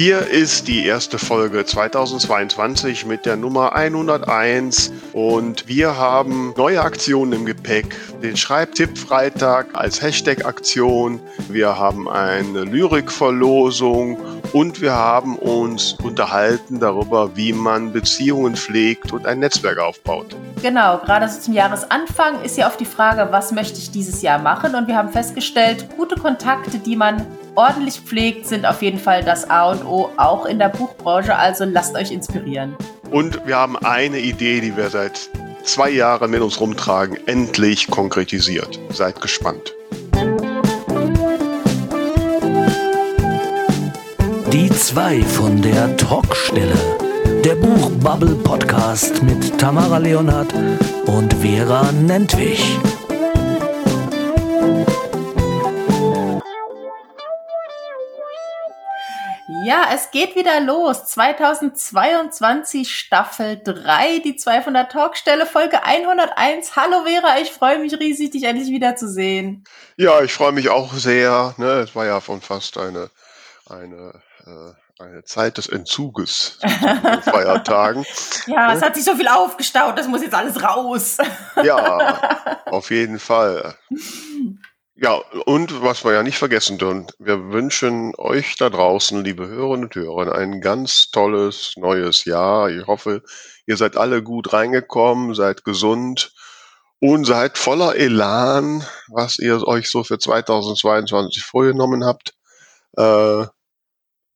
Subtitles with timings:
[0.00, 7.32] Hier ist die erste Folge 2022 mit der Nummer 101 und wir haben neue Aktionen
[7.32, 7.96] im Gepäck.
[8.22, 11.18] Den Schreibtipp-Freitag als Hashtag-Aktion.
[11.48, 14.18] Wir haben eine Lyrikverlosung
[14.52, 20.36] und wir haben uns unterhalten darüber, wie man Beziehungen pflegt und ein Netzwerk aufbaut.
[20.62, 24.38] Genau, gerade so zum Jahresanfang ist ja oft die Frage, was möchte ich dieses Jahr
[24.38, 24.76] machen?
[24.76, 27.26] Und wir haben festgestellt, gute Kontakte, die man
[27.58, 31.34] ordentlich pflegt, sind auf jeden Fall das A und O, auch in der Buchbranche.
[31.34, 32.76] Also lasst euch inspirieren.
[33.10, 35.28] Und wir haben eine Idee, die wir seit
[35.64, 38.78] zwei Jahren mit uns rumtragen, endlich konkretisiert.
[38.90, 39.74] Seid gespannt.
[44.52, 46.78] Die zwei von der Talkstelle.
[47.44, 50.54] Der Buchbubble Podcast mit Tamara Leonhardt
[51.06, 52.78] und Vera Nentwich.
[59.68, 61.04] Ja, es geht wieder los.
[61.04, 66.74] 2022 Staffel 3, die 200 Talkstelle, Folge 101.
[66.74, 69.64] Hallo Vera, ich freue mich riesig, dich endlich wiederzusehen.
[69.98, 71.52] Ja, ich freue mich auch sehr.
[71.58, 71.80] Ne?
[71.80, 73.10] Es war ja von fast eine,
[73.68, 74.14] eine,
[74.46, 76.58] äh, eine Zeit des Entzuges
[77.24, 78.06] Feiertagen.
[78.46, 81.18] ja, es hat sich so viel aufgestaut, das muss jetzt alles raus.
[81.62, 83.74] ja, auf jeden Fall.
[85.00, 89.84] Ja, und was wir ja nicht vergessen dürfen, wir wünschen euch da draußen, liebe Hörerinnen
[89.84, 92.68] und Hörer, ein ganz tolles neues Jahr.
[92.68, 93.22] Ich hoffe,
[93.66, 96.32] ihr seid alle gut reingekommen, seid gesund
[96.98, 102.34] und seid voller Elan, was ihr euch so für 2022 vorgenommen habt.
[102.96, 103.46] Äh,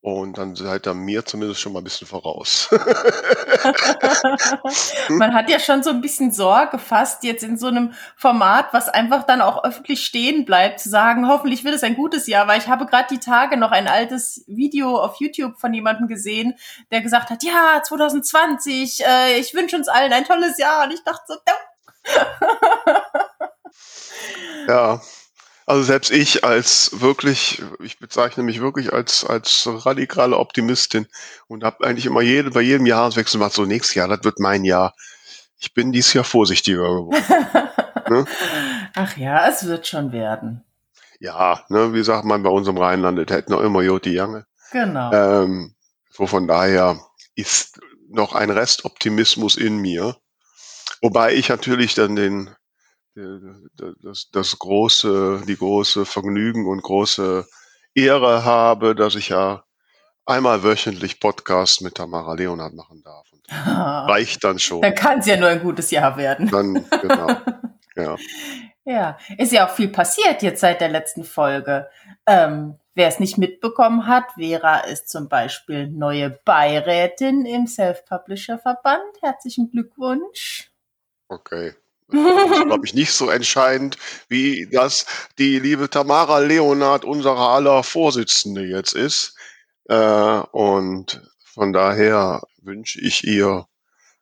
[0.03, 2.69] und dann seid ihr mir zumindest schon mal ein bisschen voraus.
[5.09, 8.89] Man hat ja schon so ein bisschen Sorge fast jetzt in so einem Format, was
[8.89, 12.59] einfach dann auch öffentlich stehen bleibt, zu sagen, hoffentlich wird es ein gutes Jahr, weil
[12.59, 16.55] ich habe gerade die Tage noch ein altes Video auf YouTube von jemandem gesehen,
[16.91, 20.83] der gesagt hat, ja, 2020, äh, ich wünsche uns allen ein tolles Jahr.
[20.85, 21.35] Und ich dachte so,
[24.67, 25.01] ja.
[25.67, 31.07] Also selbst ich als wirklich, ich bezeichne mich wirklich als, als radikale Optimistin
[31.47, 34.65] und habe eigentlich immer jede, bei jedem Jahreswechsel gemacht, so nächstes Jahr, das wird mein
[34.65, 34.95] Jahr.
[35.59, 37.25] Ich bin dieses Jahr vorsichtiger geworden.
[38.09, 38.25] ne?
[38.95, 40.65] Ach ja, es wird schon werden.
[41.21, 44.45] Ja, ne, wie sagt man bei uns im Rheinland, es hätte noch immer Joti Jange.
[44.73, 45.13] Genau.
[45.13, 45.75] Ähm,
[46.11, 46.99] so von daher
[47.37, 50.17] ist noch ein Restoptimismus in mir.
[51.01, 52.51] Wobei ich natürlich dann den
[53.15, 57.47] das, das große, die große Vergnügen und große
[57.95, 59.65] Ehre habe, dass ich ja
[60.25, 63.27] einmal wöchentlich Podcast mit Tamara Leonard machen darf.
[63.33, 64.83] Und reicht dann schon.
[64.83, 66.49] Dann kann es ja nur ein gutes Jahr werden.
[66.51, 67.37] Dann, genau.
[67.95, 68.17] Ja.
[68.87, 71.91] ja, ist ja auch viel passiert jetzt seit der letzten Folge.
[72.27, 79.23] Ähm, Wer es nicht mitbekommen hat, Vera ist zum Beispiel neue Beirätin im Self-Publisher-Verband.
[79.23, 80.71] Herzlichen Glückwunsch.
[81.29, 81.73] Okay.
[82.13, 83.97] Das ist, glaube ich, nicht so entscheidend,
[84.29, 85.07] wie das
[85.39, 89.37] die liebe Tamara Leonard, unsere aller Vorsitzende jetzt ist.
[89.89, 89.95] Äh,
[90.53, 93.67] und von daher wünsche ich ihr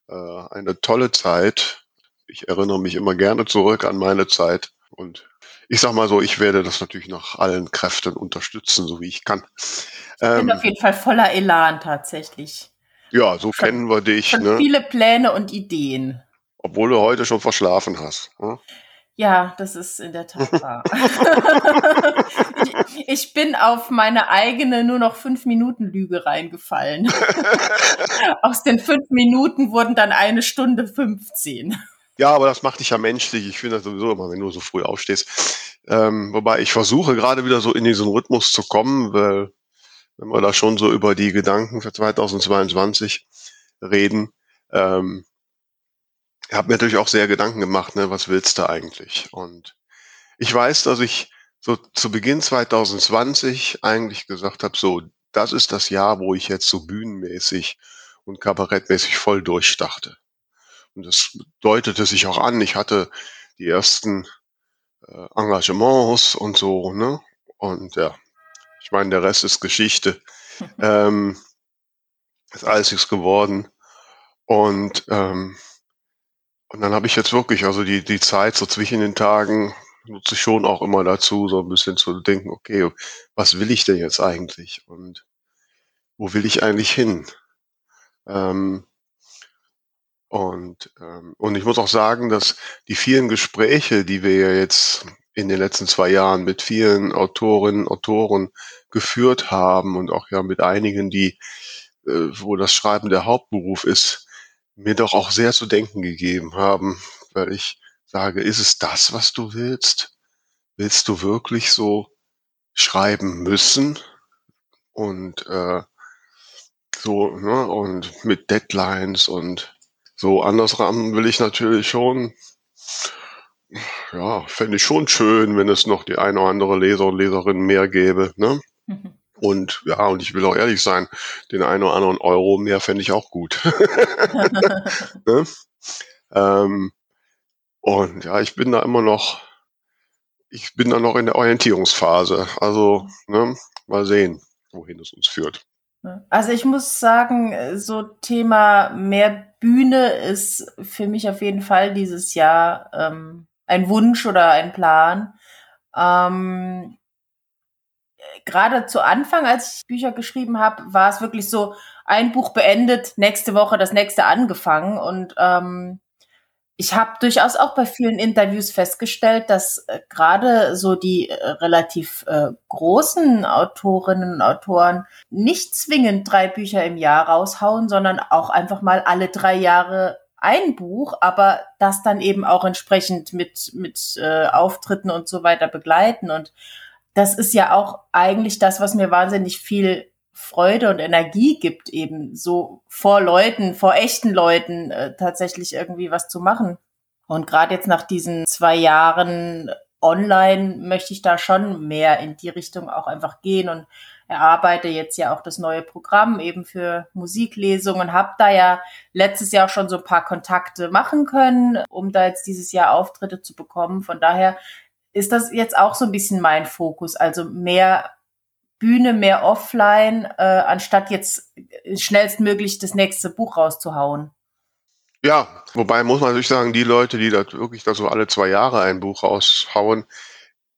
[0.09, 1.84] äh, eine tolle Zeit.
[2.27, 5.28] Ich erinnere mich immer gerne zurück an meine Zeit und
[5.69, 9.25] ich sag mal so, ich werde das natürlich nach allen Kräften unterstützen, so wie ich
[9.25, 9.45] kann.
[9.57, 12.71] Ich bin ähm, auf jeden Fall voller Elan tatsächlich.
[13.11, 14.33] Ja, so schon, kennen wir dich.
[14.33, 14.57] Ne?
[14.57, 16.21] Viele Pläne und Ideen.
[16.62, 18.31] Obwohl du heute schon verschlafen hast.
[18.38, 18.59] Hm?
[19.16, 20.82] Ja, das ist in der Tat wahr.
[22.65, 27.12] ich, ich, bin auf meine eigene nur noch fünf Minuten Lüge reingefallen.
[28.43, 31.76] Aus den fünf Minuten wurden dann eine Stunde 15.
[32.16, 33.47] Ja, aber das macht dich ja menschlich.
[33.47, 35.81] Ich finde das sowieso immer, wenn du so früh aufstehst.
[35.87, 39.50] Ähm, wobei ich versuche gerade wieder so in diesen Rhythmus zu kommen, weil
[40.16, 43.27] wenn wir da schon so über die Gedanken für 2022
[43.82, 44.31] reden,
[44.72, 45.25] ähm,
[46.50, 49.28] ich habe mir natürlich auch sehr Gedanken gemacht, ne, was willst du eigentlich?
[49.33, 49.77] Und
[50.37, 55.00] ich weiß, dass ich so zu Beginn 2020 eigentlich gesagt habe, so,
[55.31, 57.78] das ist das Jahr, wo ich jetzt so bühnenmäßig
[58.24, 60.16] und kabarettmäßig voll durchdachte.
[60.95, 62.60] Und das deutete sich auch an.
[62.60, 63.13] Ich hatte
[63.59, 64.27] die ersten
[65.07, 67.21] äh, Engagements und so, ne?
[67.59, 68.16] Und ja,
[68.83, 70.21] ich meine, der Rest ist Geschichte.
[70.80, 71.41] ähm,
[72.53, 73.69] ist alles nichts geworden.
[74.47, 75.57] Und ähm,
[76.72, 79.75] und dann habe ich jetzt wirklich, also die, die Zeit so zwischen den Tagen
[80.07, 82.91] nutze ich schon auch immer dazu, so ein bisschen zu denken, okay,
[83.34, 84.83] was will ich denn jetzt eigentlich?
[84.87, 85.27] Und
[86.17, 87.27] wo will ich eigentlich hin?
[88.28, 88.84] Ähm,
[90.28, 92.57] und, ähm, und ich muss auch sagen, dass
[92.87, 97.89] die vielen Gespräche, die wir ja jetzt in den letzten zwei Jahren mit vielen Autorinnen,
[97.89, 98.51] Autoren
[98.91, 101.37] geführt haben und auch ja mit einigen, die,
[102.07, 104.28] äh, wo das Schreiben der Hauptberuf ist,
[104.77, 107.01] mir doch auch sehr zu denken gegeben haben,
[107.33, 110.17] weil ich sage, ist es das, was du willst?
[110.77, 112.09] Willst du wirklich so
[112.72, 113.99] schreiben müssen?
[114.93, 115.83] Und äh,
[116.97, 119.75] so, ne, und mit Deadlines und
[120.17, 122.34] so andersrum will ich natürlich schon,
[124.13, 127.61] ja, fände ich schon schön, wenn es noch die eine oder andere Leser und Leserin
[127.61, 128.61] mehr gäbe, ne?
[128.87, 129.20] Mhm.
[129.41, 131.09] Und ja, und ich will auch ehrlich sein,
[131.51, 133.60] den einen oder anderen Euro mehr fände ich auch gut.
[135.27, 135.45] ne?
[136.33, 136.92] ähm,
[137.81, 139.41] und ja, ich bin da immer noch,
[140.51, 142.47] ich bin da noch in der Orientierungsphase.
[142.60, 143.57] Also, ne,
[143.87, 144.42] mal sehen,
[144.72, 145.65] wohin es uns führt.
[146.31, 152.33] Also ich muss sagen, so Thema mehr Bühne ist für mich auf jeden Fall dieses
[152.34, 155.34] Jahr ähm, ein Wunsch oder ein Plan.
[155.95, 156.97] Ähm,
[158.45, 161.75] Gerade zu Anfang, als ich Bücher geschrieben habe, war es wirklich so,
[162.11, 166.01] ein Buch beendet, nächste Woche das nächste angefangen und ähm,
[166.77, 172.25] ich habe durchaus auch bei vielen Interviews festgestellt, dass äh, gerade so die äh, relativ
[172.27, 178.81] äh, großen Autorinnen und Autoren nicht zwingend drei Bücher im Jahr raushauen, sondern auch einfach
[178.81, 184.47] mal alle drei Jahre ein Buch, aber das dann eben auch entsprechend mit, mit äh,
[184.47, 186.31] Auftritten und so weiter begleiten.
[186.31, 186.51] Und
[187.21, 192.34] das ist ja auch eigentlich das, was mir wahnsinnig viel Freude und Energie gibt, eben
[192.34, 196.78] so vor Leuten, vor echten Leuten äh, tatsächlich irgendwie was zu machen.
[197.27, 199.71] Und gerade jetzt nach diesen zwei Jahren
[200.01, 203.87] online möchte ich da schon mehr in die Richtung auch einfach gehen und
[204.28, 208.81] erarbeite jetzt ja auch das neue Programm eben für Musiklesungen, habe da ja
[209.13, 213.43] letztes Jahr schon so ein paar Kontakte machen können, um da jetzt dieses Jahr Auftritte
[213.43, 214.01] zu bekommen.
[214.03, 214.57] Von daher
[215.12, 218.10] ist das jetzt auch so ein bisschen mein Fokus, also mehr
[218.78, 221.53] Bühne, mehr offline, äh, anstatt jetzt
[221.97, 224.30] schnellstmöglich das nächste Buch rauszuhauen.
[225.22, 228.48] Ja, wobei muss man natürlich sagen, die Leute, die da wirklich da so alle zwei
[228.48, 230.07] Jahre ein Buch raushauen,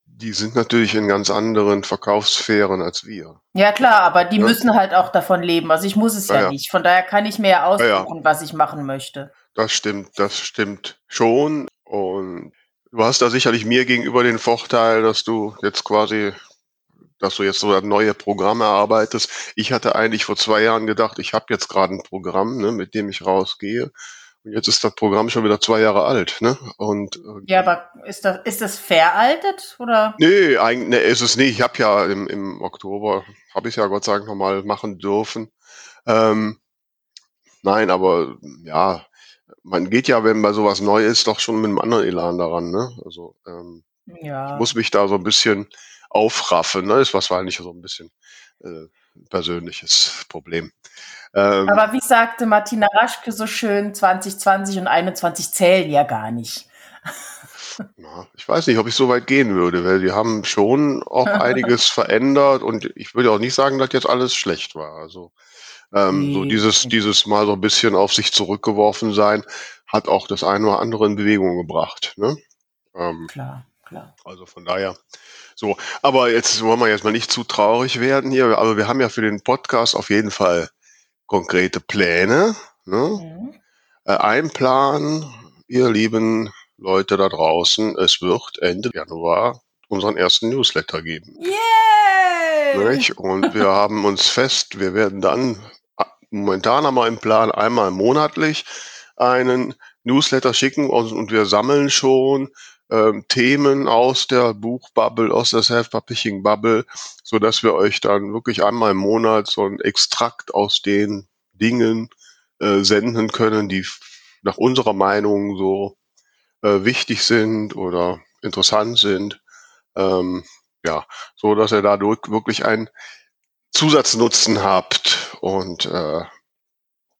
[0.05, 3.39] die sind natürlich in ganz anderen Verkaufssphären als wir.
[3.53, 4.43] Ja klar, aber die ja.
[4.43, 5.71] müssen halt auch davon leben.
[5.71, 6.69] Also ich muss es ja, ja, nicht.
[6.69, 9.31] Von daher kann ich mir ja aussuchen, ja, was ich machen möchte.
[9.55, 11.67] Das stimmt, das stimmt schon.
[11.83, 12.51] Und
[12.93, 16.31] du hast da sicherlich mir gegenüber den Vorteil, dass du jetzt quasi
[17.19, 19.53] dass du jetzt so neue Programme erarbeitest.
[19.55, 22.93] Ich hatte eigentlich vor zwei Jahren gedacht, ich habe jetzt gerade ein Programm, ne, mit
[22.93, 23.91] dem ich rausgehe.
[24.43, 26.57] Und jetzt ist das Programm schon wieder zwei Jahre alt, ne?
[26.75, 30.15] Und äh, ja, aber ist das ist das veraltet oder?
[30.19, 31.51] Nee, eigentlich nee, ist es nicht.
[31.51, 33.23] Ich habe ja im, im Oktober
[33.55, 35.49] habe ich ja Gott sei Dank noch mal machen dürfen.
[36.05, 36.59] Ähm,
[37.61, 38.35] nein, aber
[38.65, 39.05] ja,
[39.63, 42.71] man geht ja, wenn bei sowas neu ist, doch schon mit einem anderen Elan daran,
[42.71, 42.91] ne?
[43.05, 44.53] Also ähm, ja.
[44.53, 45.67] ich muss mich da so ein bisschen
[46.09, 46.99] aufraffen, ne?
[46.99, 48.11] Ist wahrscheinlich so ein bisschen
[48.63, 48.87] äh,
[49.29, 50.71] persönliches Problem.
[51.33, 56.67] Ähm, Aber wie sagte Martina Raschke so schön, 2020 und 21 zählen ja gar nicht.
[57.97, 61.25] Na, ich weiß nicht, ob ich so weit gehen würde, weil die haben schon auch
[61.27, 65.01] einiges verändert und ich würde auch nicht sagen, dass jetzt alles schlecht war.
[65.01, 65.31] Also
[65.93, 69.43] ähm, so dieses, dieses Mal so ein bisschen auf sich zurückgeworfen sein,
[69.87, 72.13] hat auch das eine oder andere in Bewegung gebracht.
[72.17, 72.37] Ne?
[72.95, 74.15] Ähm, klar, klar.
[74.25, 74.97] Also von daher,
[75.55, 75.77] so.
[76.01, 79.09] Aber jetzt wollen wir jetzt mal nicht zu traurig werden hier, aber wir haben ja
[79.09, 80.69] für den Podcast auf jeden Fall
[81.27, 82.55] konkrete Pläne.
[82.85, 83.19] Ne?
[83.21, 83.53] Mhm.
[84.05, 85.25] Äh, ein Plan,
[85.67, 91.37] ihr lieben Leute da draußen, es wird Ende Januar unseren ersten Newsletter geben.
[91.39, 93.13] Yay!
[93.15, 95.57] Und wir haben uns fest, wir werden dann,
[96.33, 98.65] momentan haben wir im Plan einmal monatlich
[99.15, 102.49] einen Newsletter schicken und, wir sammeln schon
[102.89, 106.85] ähm, Themen aus der Buchbubble, aus der Self-Publishing-Bubble,
[107.23, 112.09] so dass wir euch dann wirklich einmal im Monat so ein Extrakt aus den Dingen
[112.59, 113.85] äh, senden können, die
[114.41, 115.97] nach unserer Meinung so
[116.61, 119.41] äh, wichtig sind oder interessant sind.
[119.95, 120.43] Ähm,
[120.85, 122.89] ja, so dass ihr dadurch wirklich einen
[123.73, 126.21] Zusatznutzen habt und äh,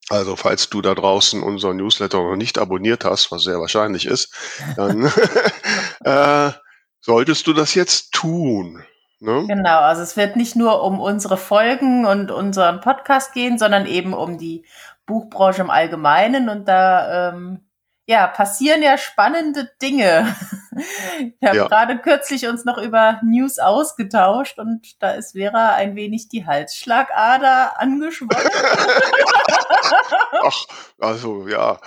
[0.09, 4.33] also falls du da draußen unseren Newsletter noch nicht abonniert hast, was sehr wahrscheinlich ist,
[4.75, 5.05] dann
[6.03, 6.51] äh,
[7.01, 8.83] solltest du das jetzt tun.
[9.19, 9.45] Ne?
[9.47, 14.13] Genau, also es wird nicht nur um unsere Folgen und unseren Podcast gehen, sondern eben
[14.13, 14.65] um die
[15.05, 16.49] Buchbranche im Allgemeinen.
[16.49, 17.61] Und da ähm,
[18.05, 20.35] ja, passieren ja spannende Dinge.
[21.39, 21.67] Wir haben ja.
[21.67, 27.79] gerade kürzlich uns noch über News ausgetauscht und da ist Vera ein wenig die Halsschlagader
[27.79, 28.49] angeschwollen.
[30.43, 30.65] Ach,
[30.99, 31.79] also ja.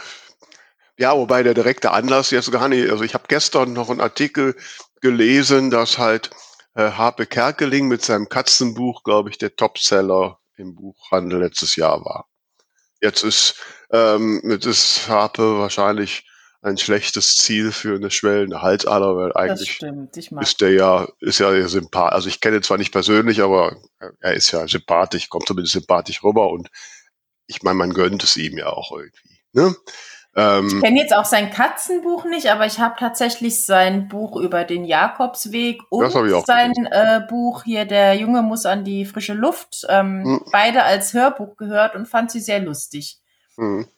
[0.99, 4.57] Ja, wobei der direkte Anlass jetzt gar nicht, also ich habe gestern noch einen Artikel
[5.03, 6.31] gelesen, dass halt
[6.75, 12.27] äh, Harpe Kerkeling mit seinem Katzenbuch, glaube ich, der Topseller im Buchhandel letztes Jahr war.
[13.01, 13.55] Jetzt ist,
[13.91, 16.25] ähm, jetzt ist Harpe wahrscheinlich
[16.63, 19.81] ein schlechtes Ziel für eine schwellende Halsader, weil eigentlich
[20.41, 22.15] ist der ja, ist ja sympathisch.
[22.15, 23.77] Also ich kenne ihn zwar nicht persönlich, aber
[24.21, 26.69] er ist ja sympathisch, kommt zumindest sympathisch rüber und
[27.47, 29.41] ich meine, man gönnt es ihm ja auch irgendwie.
[29.53, 29.77] Ne?
[30.37, 34.65] Ähm, ich kenne jetzt auch sein Katzenbuch nicht, aber ich habe tatsächlich sein Buch über
[34.65, 36.11] den Jakobsweg und
[36.47, 40.45] sein äh, Buch hier, Der Junge muss an die frische Luft, ähm, hm.
[40.53, 43.19] beide als Hörbuch gehört und fand sie sehr lustig.
[43.57, 43.89] Hm.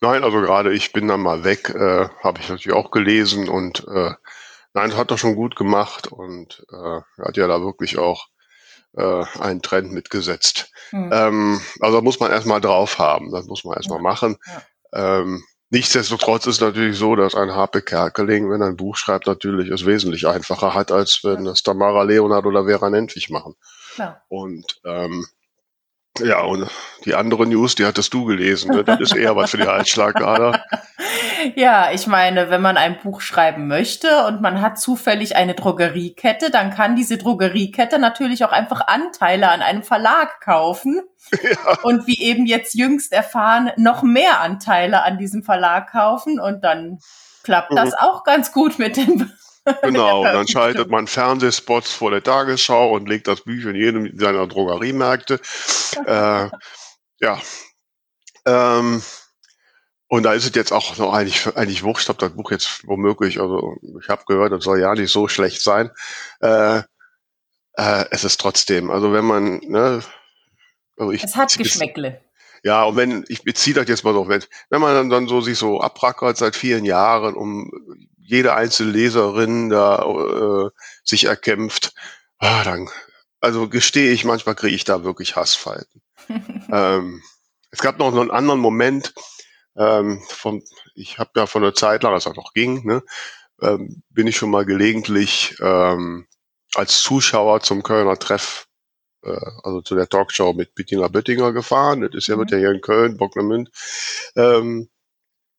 [0.00, 3.86] Nein, also gerade ich bin dann mal weg, äh, habe ich natürlich auch gelesen und
[3.86, 4.12] äh,
[4.72, 8.28] nein, das hat er schon gut gemacht und äh, hat ja da wirklich auch
[8.96, 10.70] äh, einen Trend mitgesetzt.
[10.90, 11.10] Mhm.
[11.12, 14.02] Ähm, also muss man erstmal drauf haben, das muss man erstmal ja.
[14.02, 14.36] machen.
[14.46, 14.62] Ja.
[14.94, 19.70] Ähm, nichtsdestotrotz ist natürlich so, dass ein Harpe Kerkeling, wenn er ein Buch schreibt, natürlich
[19.70, 23.54] es wesentlich einfacher hat, als wenn das Tamara Leonard oder Vera Nentwich machen.
[23.98, 24.22] Ja.
[24.28, 25.26] Und ähm,
[26.20, 26.70] ja, und
[27.04, 28.70] die andere News, die hattest du gelesen.
[28.70, 28.84] Ne?
[28.84, 30.64] Das ist eher was für die Halsschlagader.
[31.56, 36.50] Ja, ich meine, wenn man ein Buch schreiben möchte und man hat zufällig eine Drogeriekette,
[36.50, 41.00] dann kann diese Drogeriekette natürlich auch einfach Anteile an einem Verlag kaufen.
[41.42, 41.78] Ja.
[41.82, 46.98] Und wie eben jetzt jüngst erfahren, noch mehr Anteile an diesem Verlag kaufen und dann
[47.42, 47.96] klappt das mhm.
[48.00, 49.30] auch ganz gut mit dem
[49.82, 54.46] Genau, dann schaltet man Fernsehspots vor der Tagesschau und legt das Bücher in jedem seiner
[54.46, 55.40] Drogeriemärkte.
[56.06, 56.48] äh,
[57.20, 57.38] ja.
[58.46, 59.02] Ähm,
[60.14, 63.40] und da ist es jetzt auch noch eigentlich, eigentlich wurscht, ob das Buch jetzt womöglich,
[63.40, 65.90] also ich habe gehört, das soll ja nicht so schlecht sein.
[66.38, 66.82] Äh,
[67.72, 70.04] äh, es ist trotzdem, also wenn man, ne,
[70.96, 72.20] also ich, es hat Geschmäckle.
[72.62, 75.40] Ja, und wenn, ich beziehe das jetzt mal so, wenn, wenn man dann, dann so
[75.40, 77.72] sich so abrackert seit vielen Jahren, um
[78.16, 80.70] jede einzelne Leserin da äh,
[81.02, 81.92] sich erkämpft,
[82.38, 82.88] ah, dann,
[83.40, 86.02] also gestehe ich, manchmal kriege ich da wirklich Hassfalten.
[86.72, 87.20] ähm,
[87.72, 89.12] es gab noch einen anderen Moment,
[89.76, 90.62] ähm, von,
[90.94, 93.02] ich habe ja von der Zeit lang, als das noch ging, ne,
[93.62, 96.26] ähm, bin ich schon mal gelegentlich ähm,
[96.74, 98.66] als Zuschauer zum Kölner Treff,
[99.24, 102.00] äh, also zu der Talkshow mit Bettina Böttinger gefahren.
[102.00, 102.40] Das ist ja, mhm.
[102.40, 103.70] wird ja hier in Köln, Bocklemünd,
[104.36, 104.88] ähm,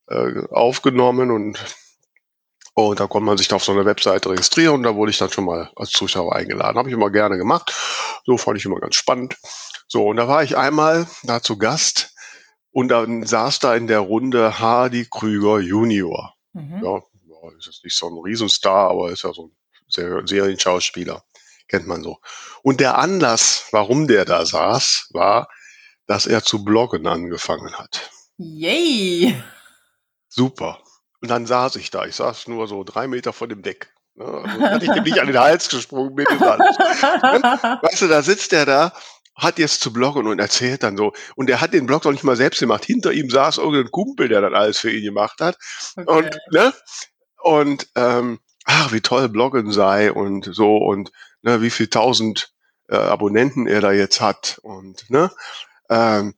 [0.07, 1.63] äh, aufgenommen und
[2.77, 5.17] und da konnte man sich da auf so einer Webseite registrieren und da wurde ich
[5.17, 6.77] dann schon mal als Zuschauer eingeladen.
[6.77, 7.74] Habe ich immer gerne gemacht.
[8.25, 9.38] So fand ich immer ganz spannend.
[9.88, 12.14] So, und da war ich einmal da zu Gast
[12.75, 16.36] und dann saß da in der Runde Hardy Krüger Junior.
[16.51, 16.84] Mhm.
[16.84, 17.01] Ja,
[17.58, 21.24] ist jetzt nicht so ein Riesenstar, aber ist ja so ein Serienschauspieler.
[21.70, 22.17] Kennt man so.
[22.63, 25.48] Und der Anlass, warum der da saß, war,
[26.05, 28.12] dass er zu bloggen angefangen hat.
[28.36, 29.41] Yay!
[30.27, 30.79] Super.
[31.22, 32.05] Und dann saß ich da.
[32.05, 33.94] Ich saß nur so drei Meter vor dem Deck.
[34.15, 34.25] Ne?
[34.25, 36.77] Also hatte ich dem nicht an den Hals gesprungen, mir ist alles.
[37.84, 38.94] Weißt du, da sitzt er da,
[39.36, 41.13] hat jetzt zu bloggen und erzählt dann so.
[41.36, 42.86] Und er hat den Blog doch nicht mal selbst gemacht.
[42.86, 45.58] Hinter ihm saß irgendein Kumpel, der dann alles für ihn gemacht hat.
[45.98, 46.10] Okay.
[46.10, 46.74] Und, ne?
[47.42, 51.12] Und, ähm, ach, wie toll Bloggen sei und so und
[51.42, 52.51] ne, wie viel tausend
[52.89, 55.32] äh, Abonnenten er da jetzt hat und ne,
[55.89, 56.34] ähm,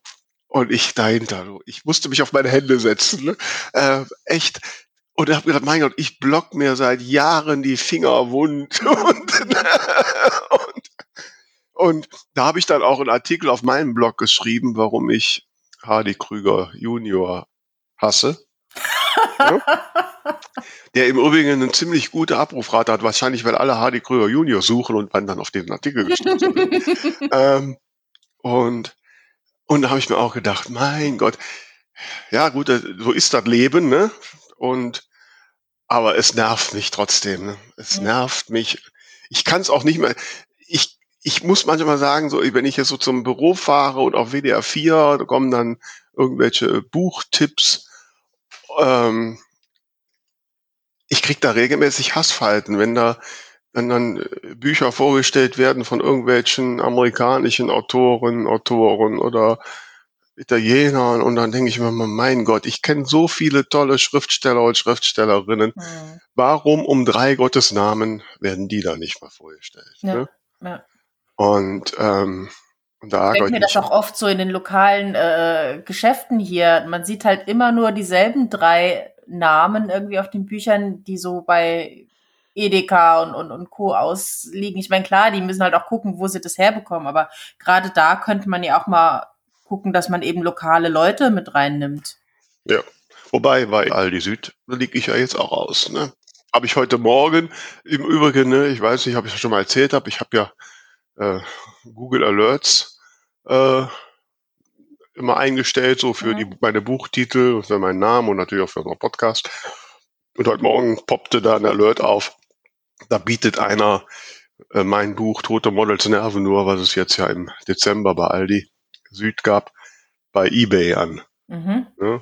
[0.47, 1.59] und ich dahinter.
[1.65, 3.25] Ich musste mich auf meine Hände setzen.
[3.25, 3.37] Ne?
[3.73, 4.59] Äh, echt.
[5.13, 8.81] Und habe gedacht, mein Gott, ich block mir seit Jahren die Finger wund.
[8.85, 10.87] Und, und,
[11.77, 15.47] und da habe ich dann auch einen Artikel auf meinem Blog geschrieben, warum ich
[15.83, 17.47] Hardy Krüger Junior
[17.97, 18.45] hasse.
[19.39, 19.61] ja?
[20.95, 24.95] Der im Übrigen eine ziemlich gute Abrufrate hat, wahrscheinlich, weil alle Hardy Krüger Junior suchen
[24.95, 26.53] und man dann auf den Artikel gestoßen
[27.31, 27.77] ähm,
[28.39, 28.95] und
[29.69, 31.37] und da habe ich mir auch gedacht, mein Gott,
[32.31, 34.11] ja gut, äh, so ist das Leben, ne?
[34.57, 35.07] Und
[35.87, 37.45] aber es nervt mich trotzdem.
[37.45, 37.57] Ne?
[37.77, 38.83] Es nervt mich.
[39.29, 40.15] Ich kann es auch nicht mehr.
[40.67, 40.96] Ich
[41.27, 44.63] ich muss manchmal sagen, so wenn ich jetzt so zum Büro fahre und auf WDR
[44.63, 45.77] 4, da kommen dann
[46.15, 47.89] irgendwelche Buchtipps.
[48.79, 49.37] Ähm,
[51.09, 53.19] ich krieg da regelmäßig Hassfalten, wenn da
[53.73, 59.59] wenn dann äh, Bücher vorgestellt werden von irgendwelchen amerikanischen Autoren, Autoren oder
[60.37, 64.77] Italienern und dann denke ich mir, mein Gott, ich kenne so viele tolle Schriftsteller und
[64.77, 65.73] Schriftstellerinnen.
[65.75, 66.21] Mhm.
[66.35, 69.93] Warum um drei Gottesnamen werden die da nicht mal vorgestellt?
[69.99, 70.29] Ja, ne?
[70.61, 70.85] ja.
[71.37, 72.49] Und ähm,
[72.99, 76.85] und da ich mir das auch oft so in den lokalen äh, Geschäften hier.
[76.89, 82.07] Man sieht halt immer nur dieselben drei Namen irgendwie auf den Büchern, die so bei
[82.55, 83.93] Edeka und, und, und Co.
[83.93, 84.79] ausliegen.
[84.79, 87.29] Ich meine, klar, die müssen halt auch gucken, wo sie das herbekommen, aber
[87.59, 89.27] gerade da könnte man ja auch mal
[89.63, 92.17] gucken, dass man eben lokale Leute mit reinnimmt.
[92.65, 92.79] Ja,
[93.31, 96.11] wobei bei Aldi Süd liege ich ja jetzt auch aus, ne?
[96.53, 97.51] habe ich heute Morgen
[97.83, 100.35] im Übrigen, ne, ich weiß nicht, ob ich das schon mal erzählt habe, ich habe
[100.35, 100.51] ja
[101.17, 101.39] äh,
[101.83, 102.99] Google Alerts
[103.47, 103.83] äh,
[105.13, 106.37] immer eingestellt, so für mhm.
[106.37, 109.49] die, meine Buchtitel für meinen Namen und natürlich auch für unseren Podcast.
[110.37, 112.37] Und heute Morgen poppte da ein Alert auf.
[113.09, 114.05] Da bietet einer
[114.73, 118.69] äh, mein Buch Tote Models Nerven nur, was es jetzt ja im Dezember bei Aldi
[119.09, 119.71] Süd gab,
[120.31, 121.21] bei eBay an.
[121.47, 121.87] Mhm.
[121.99, 122.21] Ja?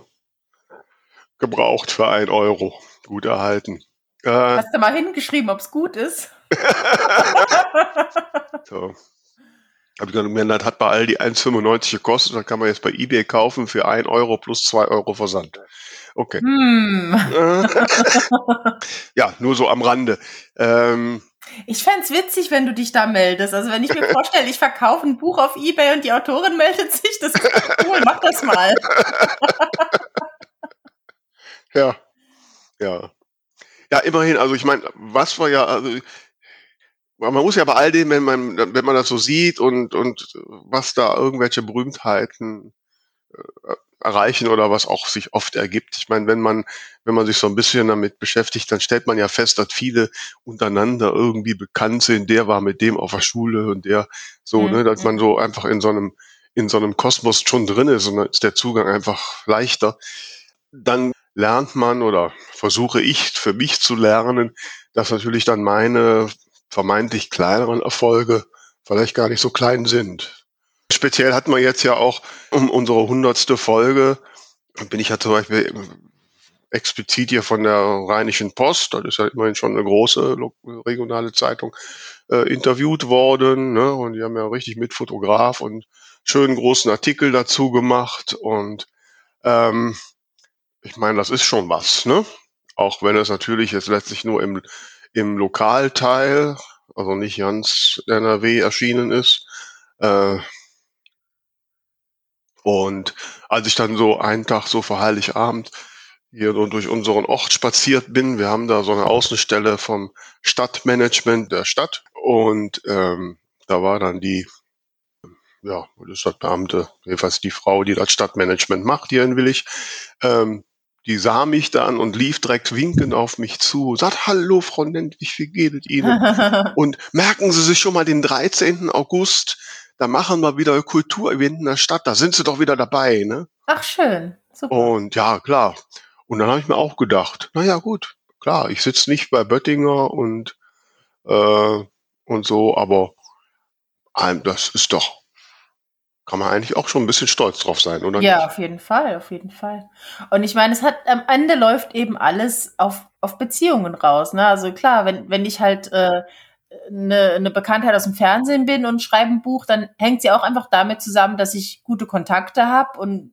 [1.40, 2.80] Gebraucht für ein Euro.
[3.06, 3.82] Gut erhalten.
[4.24, 6.32] Äh, Hast du mal hingeschrieben, ob es gut ist?
[8.66, 8.94] so.
[10.00, 13.68] Hab ich gesagt, hat bei Aldi 1,95 gekostet, dann kann man jetzt bei eBay kaufen
[13.68, 15.58] für 1 Euro plus 2 Euro Versand.
[16.16, 16.40] Okay.
[16.40, 17.16] Hm.
[19.16, 20.20] ja, nur so am Rande.
[20.58, 21.22] Ähm,
[21.66, 23.54] ich fände witzig, wenn du dich da meldest.
[23.54, 26.92] Also wenn ich mir vorstelle, ich verkaufe ein Buch auf Ebay und die Autorin meldet
[26.92, 27.50] sich, das ist
[27.86, 28.74] cool, mach das mal.
[31.74, 31.96] ja,
[32.80, 33.12] ja.
[33.92, 36.00] Ja, immerhin, also ich meine, was war ja, also
[37.18, 40.34] man muss ja bei all dem, wenn man, wenn man das so sieht und, und
[40.46, 42.74] was da irgendwelche Berühmtheiten
[43.34, 45.98] äh, erreichen oder was auch sich oft ergibt.
[45.98, 46.66] Ich meine, wenn man,
[47.06, 50.10] wenn man sich so ein bisschen damit beschäftigt, dann stellt man ja fest, dass viele
[50.44, 52.30] untereinander irgendwie bekannt sind.
[52.30, 54.08] Der war mit dem auf der Schule und der
[54.44, 54.72] so, mhm.
[54.72, 56.14] ne, dass man so einfach in so einem,
[56.54, 59.98] in so einem Kosmos schon drin ist und dann ist der Zugang einfach leichter.
[60.72, 64.56] Dann lernt man oder versuche ich für mich zu lernen,
[64.94, 66.30] dass natürlich dann meine
[66.70, 68.46] vermeintlich kleineren Erfolge
[68.84, 70.46] vielleicht gar nicht so klein sind.
[70.92, 74.20] Speziell hatten wir jetzt ja auch um unsere hundertste Folge,
[74.90, 75.74] bin ich ja zum Beispiel
[76.70, 80.38] explizit hier von der Rheinischen Post, das ist ja immerhin schon eine große
[80.86, 81.76] regionale Zeitung,
[82.30, 83.74] äh, interviewt worden.
[83.74, 83.94] Ne?
[83.94, 85.86] Und die haben ja richtig mit Fotograf und
[86.24, 88.34] schönen großen Artikel dazu gemacht.
[88.34, 88.88] Und
[89.44, 89.96] ähm,
[90.82, 92.26] ich meine, das ist schon was, ne?
[92.76, 94.62] Auch wenn es natürlich jetzt letztlich nur im,
[95.16, 96.58] im Lokalteil,
[96.94, 99.48] also nicht ganz NRW erschienen ist.
[100.00, 100.38] Äh,
[102.64, 103.16] und
[103.48, 105.72] als ich dann so einen Tag so vor Heiligabend
[106.32, 111.52] hier so durch unseren Ort spaziert bin, wir haben da so eine Außenstelle vom Stadtmanagement
[111.52, 114.46] der Stadt und ähm, da war dann die
[115.62, 119.66] ja, die Stadtbeamte, jedenfalls die Frau, die das Stadtmanagement macht hier in Willig,
[120.22, 120.64] ähm,
[121.06, 125.38] die sah mich dann und lief direkt winkend auf mich zu, sagt, hallo Frau Nentwich,
[125.38, 126.20] wie geht es Ihnen?
[126.76, 128.90] und merken Sie sich schon mal den 13.
[128.90, 129.58] August,
[129.98, 133.48] da machen wir wieder Kulturevent in der Stadt, da sind Sie doch wieder dabei, ne?
[133.68, 134.36] Ach, schön.
[134.52, 134.76] Super.
[134.76, 135.76] Und ja, klar.
[136.28, 140.12] Und dann habe ich mir auch gedacht, naja gut, klar, ich sitze nicht bei Böttinger
[140.12, 140.58] und,
[141.26, 141.84] äh,
[142.26, 143.14] und so, aber
[144.44, 145.25] das ist doch
[146.26, 148.20] kann man eigentlich auch schon ein bisschen stolz drauf sein, oder?
[148.22, 148.46] Ja, nicht?
[148.48, 149.90] auf jeden Fall, auf jeden Fall.
[150.32, 154.34] Und ich meine, es hat am Ende läuft eben alles auf, auf Beziehungen raus.
[154.34, 154.46] Ne?
[154.46, 156.24] Also klar, wenn, wenn ich halt äh,
[156.90, 160.42] eine, eine Bekanntheit aus dem Fernsehen bin und schreibe ein Buch, dann hängt sie auch
[160.42, 163.32] einfach damit zusammen, dass ich gute Kontakte habe und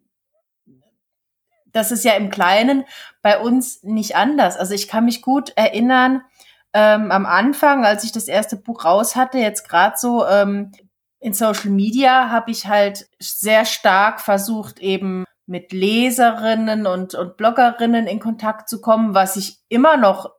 [1.72, 2.84] das ist ja im Kleinen
[3.22, 4.58] bei uns nicht anders.
[4.58, 6.22] Also ich kann mich gut erinnern,
[6.74, 10.72] ähm, am Anfang, als ich das erste Buch raus hatte, jetzt gerade so, ähm,
[11.22, 18.06] in Social Media habe ich halt sehr stark versucht, eben mit Leserinnen und, und Bloggerinnen
[18.08, 20.30] in Kontakt zu kommen, was ich immer noch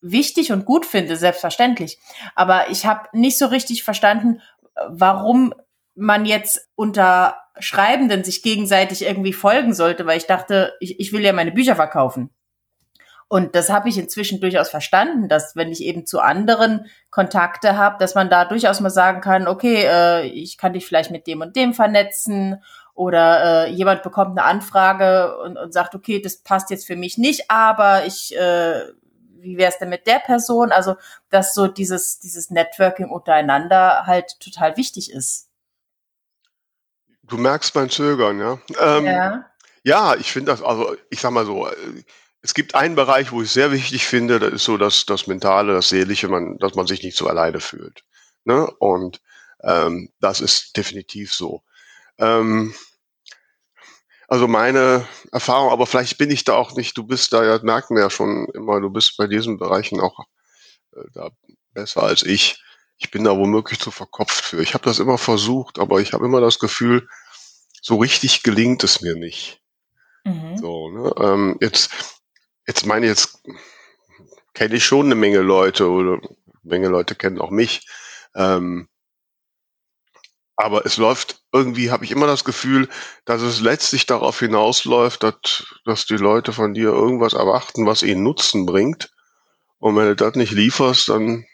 [0.00, 1.98] wichtig und gut finde, selbstverständlich.
[2.36, 4.40] Aber ich habe nicht so richtig verstanden,
[4.88, 5.54] warum
[5.94, 11.22] man jetzt unter Schreibenden sich gegenseitig irgendwie folgen sollte, weil ich dachte, ich, ich will
[11.22, 12.30] ja meine Bücher verkaufen.
[13.32, 17.96] Und das habe ich inzwischen durchaus verstanden, dass wenn ich eben zu anderen Kontakte habe,
[17.98, 21.40] dass man da durchaus mal sagen kann, okay, äh, ich kann dich vielleicht mit dem
[21.40, 26.68] und dem vernetzen oder äh, jemand bekommt eine Anfrage und, und sagt, okay, das passt
[26.68, 28.82] jetzt für mich nicht, aber ich, äh,
[29.38, 30.70] wie wäre es denn mit der Person?
[30.70, 30.96] Also,
[31.30, 35.48] dass so dieses, dieses Networking untereinander halt total wichtig ist.
[37.22, 38.58] Du merkst mein Zögern, ja.
[38.78, 39.46] Ähm, ja.
[39.84, 41.72] Ja, ich finde das, also ich sag mal so, äh,
[42.42, 45.72] es gibt einen Bereich, wo ich sehr wichtig finde, das ist so das, das Mentale,
[45.72, 48.04] das Seelische, man, dass man sich nicht so alleine fühlt.
[48.44, 48.68] Ne?
[48.78, 49.20] Und
[49.62, 51.62] ähm, das ist definitiv so.
[52.18, 52.74] Ähm,
[54.26, 57.94] also meine Erfahrung, aber vielleicht bin ich da auch nicht, du bist da, ja, merken
[57.94, 60.18] wir ja schon immer, du bist bei diesen Bereichen auch
[60.96, 61.30] äh, da
[61.72, 62.62] besser als ich.
[62.98, 64.62] Ich bin da womöglich zu verkopft für.
[64.62, 67.08] Ich habe das immer versucht, aber ich habe immer das Gefühl,
[67.80, 69.60] so richtig gelingt es mir nicht.
[70.24, 70.56] Mhm.
[70.56, 71.12] So, ne?
[71.18, 71.90] ähm, jetzt
[72.66, 73.42] Jetzt meine jetzt
[74.54, 77.86] kenne ich schon eine Menge Leute oder eine Menge Leute kennen auch mich.
[78.34, 78.88] Ähm,
[80.56, 82.88] aber es läuft irgendwie, habe ich immer das Gefühl,
[83.24, 88.22] dass es letztlich darauf hinausläuft, dass, dass die Leute von dir irgendwas erwarten, was ihnen
[88.22, 89.12] Nutzen bringt.
[89.78, 91.46] Und wenn du das nicht lieferst, dann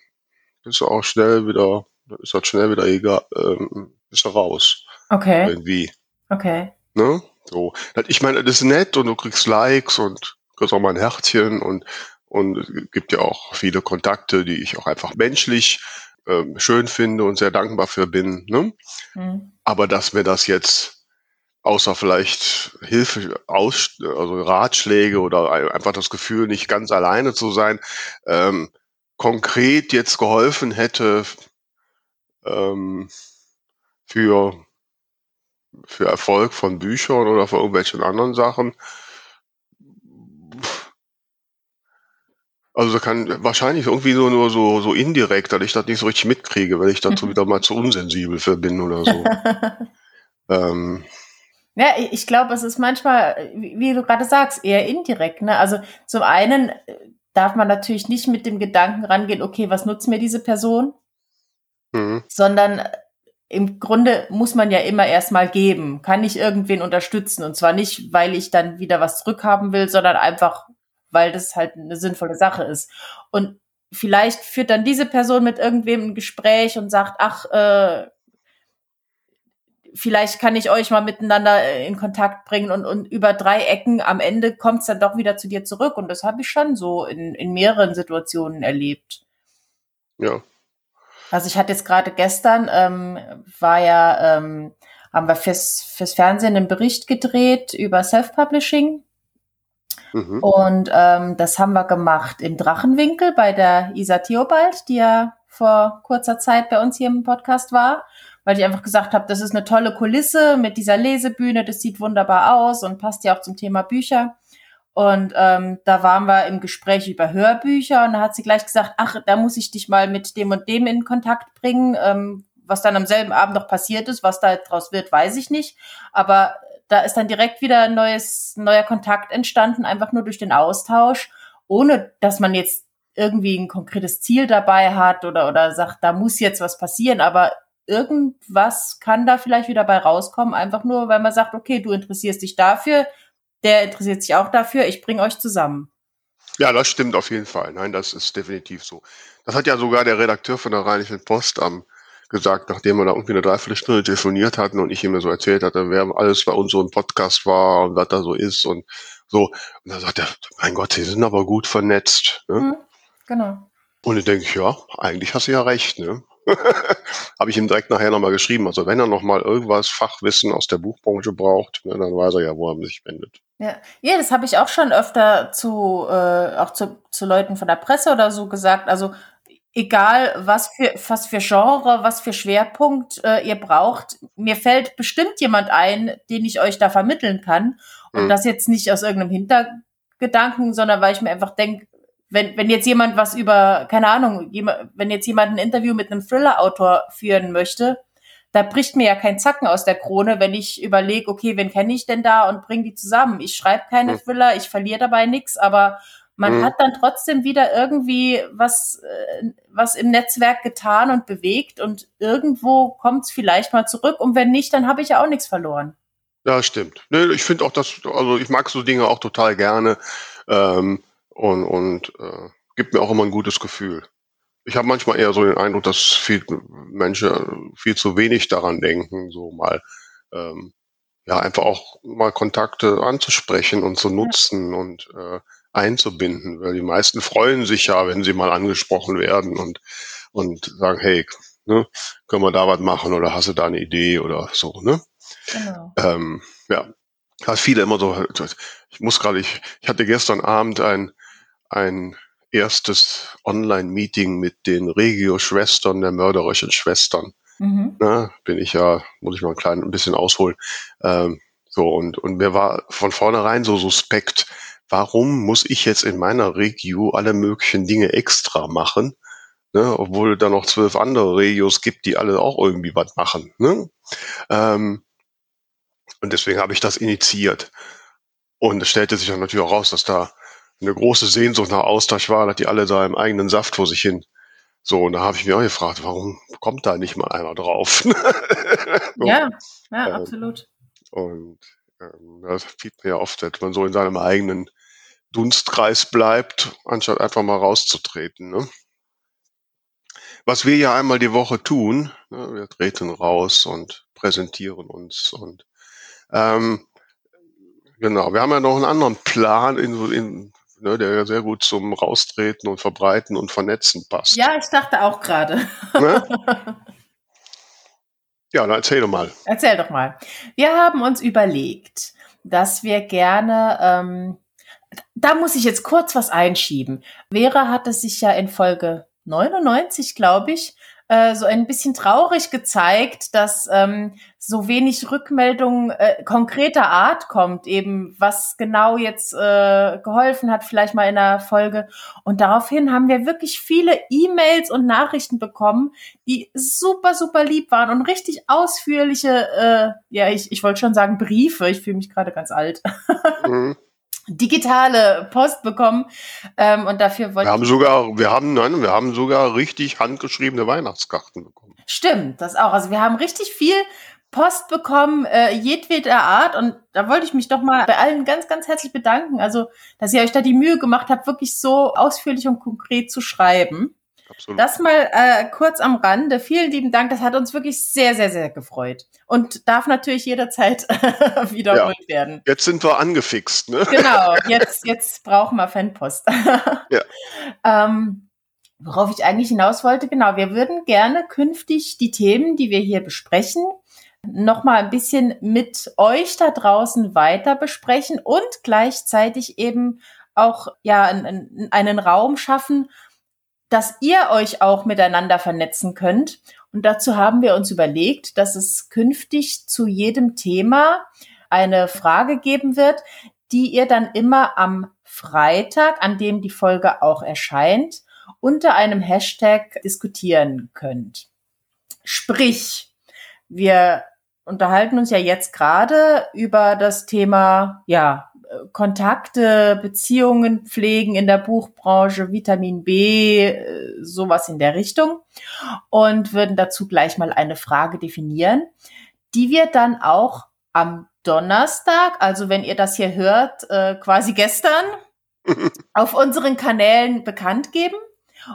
[0.62, 1.86] bist du auch schnell wieder,
[2.20, 4.84] ist das schnell wieder egal, ähm, bist du raus.
[5.08, 5.48] Okay.
[5.48, 5.90] Irgendwie.
[6.28, 6.72] Okay.
[6.94, 7.22] Ne?
[7.44, 7.72] So.
[8.08, 11.62] Ich meine, das ist nett und du kriegst Likes und kriegst auch mal ein Herzchen
[11.62, 11.84] und,
[12.26, 15.80] und es gibt ja auch viele Kontakte, die ich auch einfach menschlich
[16.26, 18.44] ähm, schön finde und sehr dankbar für bin.
[18.48, 18.72] Ne?
[19.14, 19.52] Mhm.
[19.64, 20.98] Aber dass mir das jetzt
[21.62, 27.80] außer vielleicht Hilfe, aus, also Ratschläge oder einfach das Gefühl, nicht ganz alleine zu sein,
[28.26, 28.70] ähm,
[29.16, 31.24] konkret jetzt geholfen hätte
[32.44, 33.10] ähm,
[34.06, 34.64] für,
[35.84, 38.74] für Erfolg von Büchern oder für irgendwelchen anderen Sachen.
[42.78, 46.06] Also da kann wahrscheinlich irgendwie nur, nur so, so indirekt, dass ich das nicht so
[46.06, 47.30] richtig mitkriege, wenn ich dazu mhm.
[47.30, 49.24] wieder mal zu unsensibel für bin oder so.
[50.48, 51.04] ähm,
[51.74, 55.42] ja, ich glaube, es ist manchmal, wie du gerade sagst, eher indirekt.
[55.42, 55.56] Ne?
[55.56, 56.94] Also zum einen äh,
[57.34, 60.94] darf man natürlich nicht mit dem Gedanken rangehen, okay, was nutzt mir diese Person?
[61.90, 62.22] Mhm.
[62.28, 62.90] Sondern äh,
[63.48, 66.00] im Grunde muss man ja immer erstmal geben.
[66.02, 67.42] Kann ich irgendwen unterstützen?
[67.42, 70.68] Und zwar nicht, weil ich dann wieder was zurückhaben will, sondern einfach,
[71.10, 72.90] weil das halt eine sinnvolle Sache ist.
[73.30, 73.60] Und
[73.92, 78.08] vielleicht führt dann diese Person mit irgendwem ein Gespräch und sagt, ach, äh,
[79.94, 84.00] vielleicht kann ich euch mal miteinander äh, in Kontakt bringen und, und über drei Ecken
[84.00, 85.96] am Ende kommt es dann doch wieder zu dir zurück.
[85.96, 89.24] Und das habe ich schon so in, in mehreren Situationen erlebt.
[90.18, 90.42] Ja.
[91.30, 93.18] Also ich hatte jetzt gerade gestern, ähm,
[93.58, 94.72] war ja, ähm,
[95.12, 99.02] haben wir fürs, fürs Fernsehen einen Bericht gedreht über Self-Publishing.
[100.12, 100.42] Mhm.
[100.42, 106.00] Und ähm, das haben wir gemacht im Drachenwinkel bei der Isa Theobald, die ja vor
[106.04, 108.04] kurzer Zeit bei uns hier im Podcast war
[108.48, 112.00] weil ich einfach gesagt habe, das ist eine tolle Kulisse mit dieser Lesebühne, das sieht
[112.00, 114.36] wunderbar aus und passt ja auch zum Thema Bücher.
[114.94, 118.94] Und ähm, da waren wir im Gespräch über Hörbücher und da hat sie gleich gesagt,
[118.96, 121.94] ach, da muss ich dich mal mit dem und dem in Kontakt bringen.
[122.02, 125.50] Ähm, was dann am selben Abend noch passiert ist, was da draus wird, weiß ich
[125.50, 125.76] nicht.
[126.12, 126.54] Aber
[126.88, 131.30] da ist dann direkt wieder ein neues, neuer Kontakt entstanden, einfach nur durch den Austausch,
[131.66, 136.40] ohne dass man jetzt irgendwie ein konkretes Ziel dabei hat oder, oder sagt, da muss
[136.40, 137.20] jetzt was passieren.
[137.20, 137.52] Aber
[137.86, 142.42] irgendwas kann da vielleicht wieder bei rauskommen, einfach nur, weil man sagt, okay, du interessierst
[142.42, 143.06] dich dafür,
[143.64, 145.90] der interessiert sich auch dafür, ich bringe euch zusammen.
[146.58, 147.72] Ja, das stimmt auf jeden Fall.
[147.72, 149.02] Nein, das ist definitiv so.
[149.44, 151.84] Das hat ja sogar der Redakteur von der Rheinischen Post am
[152.28, 155.90] gesagt, nachdem wir da irgendwie eine Dreiviertelstunde telefoniert hatten und ich ihm so erzählt hatte,
[155.90, 158.84] wer alles bei uns so ein Podcast war und was da so ist und
[159.28, 159.46] so.
[159.46, 160.28] Und dann sagt er,
[160.60, 162.44] mein Gott, sie sind aber gut vernetzt.
[162.48, 162.60] Ne?
[162.60, 162.76] Mhm,
[163.26, 163.58] genau.
[164.04, 165.98] Und ich denke, ja, eigentlich hast du ja recht.
[165.98, 166.22] Ne?
[167.38, 168.66] Habe ich ihm direkt nachher nochmal geschrieben.
[168.66, 172.56] Also wenn er nochmal irgendwas Fachwissen aus der Buchbranche braucht, ne, dann weiß er ja,
[172.56, 173.40] wo er sich wendet.
[173.58, 177.68] Ja, ja das habe ich auch schon öfter zu, äh, auch zu, zu Leuten von
[177.68, 178.88] der Presse oder so gesagt.
[178.88, 179.12] Also
[179.74, 185.40] egal was für was für Genre, was für Schwerpunkt äh, ihr braucht, mir fällt bestimmt
[185.40, 187.78] jemand ein, den ich euch da vermitteln kann.
[188.12, 188.28] Und mhm.
[188.28, 191.86] das jetzt nicht aus irgendeinem Hintergedanken, sondern weil ich mir einfach denke,
[192.30, 196.10] wenn, wenn jetzt jemand was über, keine Ahnung, jemand, wenn jetzt jemand ein Interview mit
[196.10, 197.98] einem Thriller-Autor führen möchte,
[198.52, 201.92] da bricht mir ja kein Zacken aus der Krone, wenn ich überlege, okay, wen kenne
[201.92, 203.40] ich denn da und bring die zusammen.
[203.40, 204.18] Ich schreibe keine mhm.
[204.18, 205.98] Thriller, ich verliere dabei nichts, aber
[206.38, 206.64] man mhm.
[206.64, 212.90] hat dann trotzdem wieder irgendwie was, äh, was im Netzwerk getan und bewegt und irgendwo
[212.90, 215.96] kommt es vielleicht mal zurück und wenn nicht, dann habe ich ja auch nichts verloren.
[216.46, 217.04] Ja, stimmt.
[217.10, 219.98] Nee, ich finde auch das, also ich mag so Dinge auch total gerne.
[220.46, 224.04] Ähm, und, und äh, gibt mir auch immer ein gutes Gefühl.
[224.64, 226.44] Ich habe manchmal eher so den Eindruck, dass viel
[226.90, 229.82] Menschen viel zu wenig daran denken, so mal
[230.32, 230.72] ähm,
[231.26, 234.78] ja einfach auch mal Kontakte anzusprechen und zu nutzen ja.
[234.78, 235.40] und äh,
[235.72, 239.80] einzubinden, weil die meisten freuen sich ja, wenn sie mal angesprochen werden und
[240.32, 241.26] und sagen, hey,
[241.64, 241.86] ne,
[242.26, 245.00] können wir da was machen oder hast du da eine Idee oder so, ne?
[245.52, 245.92] Genau.
[245.96, 246.88] Ähm, ja,
[247.44, 248.24] da viele immer so,
[248.90, 251.12] ich muss gerade, ich, ich hatte gestern Abend ein
[251.70, 252.16] ein
[252.50, 257.32] erstes Online-Meeting mit den Regio-Schwestern der mörderischen Schwestern.
[257.58, 257.96] Mhm.
[258.00, 260.56] Na, bin ich ja, muss ich mal ein klein ein bisschen ausholen.
[261.02, 264.46] Ähm, so, und, und mir war von vornherein so suspekt,
[264.88, 269.14] warum muss ich jetzt in meiner Regio alle möglichen Dinge extra machen?
[269.74, 273.52] Ne, obwohl da noch zwölf andere Regios gibt, die alle auch irgendwie was machen.
[273.58, 273.90] Ne?
[274.48, 275.04] Ähm,
[276.22, 277.70] und deswegen habe ich das initiiert.
[278.58, 280.32] Und es stellte sich dann natürlich auch raus, dass da
[280.80, 284.00] eine große Sehnsucht nach Austausch war, dass die alle da im eigenen Saft vor sich
[284.00, 284.24] hin.
[284.82, 288.00] So, und da habe ich mich auch gefragt, warum kommt da nicht mal einer drauf?
[289.16, 289.26] so.
[289.26, 289.50] Ja,
[289.90, 290.66] ja, ähm, absolut.
[291.10, 291.58] Und
[292.00, 294.70] ähm, das sieht man ja oft, dass man so in seinem eigenen
[295.32, 298.50] Dunstkreis bleibt, anstatt einfach mal rauszutreten.
[298.50, 298.68] Ne?
[300.44, 305.66] Was wir ja einmal die Woche tun, ne, wir treten raus und präsentieren uns und
[306.32, 306.86] ähm,
[307.98, 311.62] genau, wir haben ja noch einen anderen Plan, in, in, ne, der ja sehr gut
[311.62, 314.36] zum Raustreten und Verbreiten und Vernetzen passt.
[314.36, 315.68] Ja, ich dachte auch gerade.
[315.94, 316.22] Ne?
[318.52, 319.30] Ja, dann erzähl doch mal.
[319.44, 320.16] Erzähl doch mal.
[320.56, 322.14] Wir haben uns überlegt,
[322.44, 324.38] dass wir gerne, ähm,
[325.14, 327.02] da muss ich jetzt kurz was einschieben.
[327.32, 330.74] Vera hat es sich ja in Folge 99, glaube ich,
[331.08, 337.66] äh, so ein bisschen traurig gezeigt, dass ähm, so wenig Rückmeldung äh, konkreter Art kommt,
[337.66, 341.88] eben was genau jetzt äh, geholfen hat, vielleicht mal in der Folge.
[342.24, 345.92] Und daraufhin haben wir wirklich viele E-Mails und Nachrichten bekommen,
[346.26, 351.16] die super, super lieb waren und richtig ausführliche, äh, ja, ich, ich wollte schon sagen
[351.16, 352.82] Briefe, ich fühle mich gerade ganz alt.
[353.46, 353.76] Mhm
[354.28, 356.06] digitale Post bekommen.
[356.56, 360.66] Ähm, und dafür wollte wir haben sogar wir haben nein wir haben sogar richtig handgeschriebene
[360.66, 361.74] Weihnachtskarten bekommen.
[361.86, 362.72] Stimmt das auch.
[362.72, 363.74] Also wir haben richtig viel
[364.30, 366.54] Post bekommen äh, jedweder Art.
[366.54, 369.40] Und da wollte ich mich doch mal bei allen ganz ganz herzlich bedanken.
[369.40, 369.66] Also
[369.98, 373.94] dass ihr euch da die Mühe gemacht habt wirklich so ausführlich und konkret zu schreiben
[374.28, 374.60] Absolut.
[374.60, 376.40] Das mal äh, kurz am Rande.
[376.40, 377.10] Vielen lieben Dank.
[377.10, 379.04] Das hat uns wirklich sehr, sehr, sehr gefreut.
[379.26, 380.82] Und darf natürlich jederzeit
[381.50, 382.14] wiederholt ja.
[382.14, 382.42] werden.
[382.46, 383.86] Jetzt sind wir angefixt, ne?
[383.90, 386.26] Genau, jetzt, jetzt brauchen wir Fanpost.
[386.90, 387.00] ja.
[387.64, 388.28] ähm,
[388.78, 393.00] worauf ich eigentlich hinaus wollte, genau, wir würden gerne künftig die Themen, die wir hier
[393.00, 393.64] besprechen,
[394.22, 400.00] noch mal ein bisschen mit euch da draußen weiter besprechen und gleichzeitig eben
[400.34, 402.90] auch ja einen, einen Raum schaffen,
[403.68, 406.40] dass ihr euch auch miteinander vernetzen könnt.
[406.72, 411.04] Und dazu haben wir uns überlegt, dass es künftig zu jedem Thema
[411.50, 413.02] eine Frage geben wird,
[413.52, 418.02] die ihr dann immer am Freitag, an dem die Folge auch erscheint,
[418.40, 421.28] unter einem Hashtag diskutieren könnt.
[422.04, 422.94] Sprich,
[423.48, 424.04] wir
[424.44, 428.27] unterhalten uns ja jetzt gerade über das Thema, ja,
[428.72, 435.20] Kontakte, Beziehungen pflegen in der Buchbranche, Vitamin B, äh, sowas in der Richtung
[435.90, 438.62] und würden dazu gleich mal eine Frage definieren,
[439.34, 444.84] die wir dann auch am Donnerstag, also wenn ihr das hier hört, äh, quasi gestern,
[445.92, 447.96] auf unseren Kanälen bekannt geben.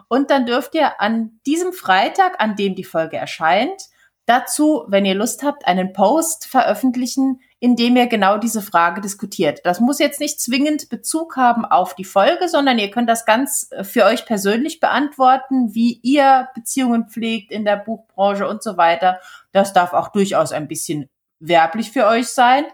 [0.08, 3.90] Und dann dürft ihr an diesem Freitag, an dem die Folge erscheint,
[4.26, 9.62] dazu, wenn ihr Lust habt, einen Post veröffentlichen, in dem ihr genau diese Frage diskutiert.
[9.64, 13.70] Das muss jetzt nicht zwingend Bezug haben auf die Folge, sondern ihr könnt das ganz
[13.72, 19.20] äh, für euch persönlich beantworten, wie ihr Beziehungen pflegt in der Buchbranche und so weiter.
[19.52, 21.10] Das darf auch durchaus ein bisschen
[21.40, 22.66] werblich für euch sein.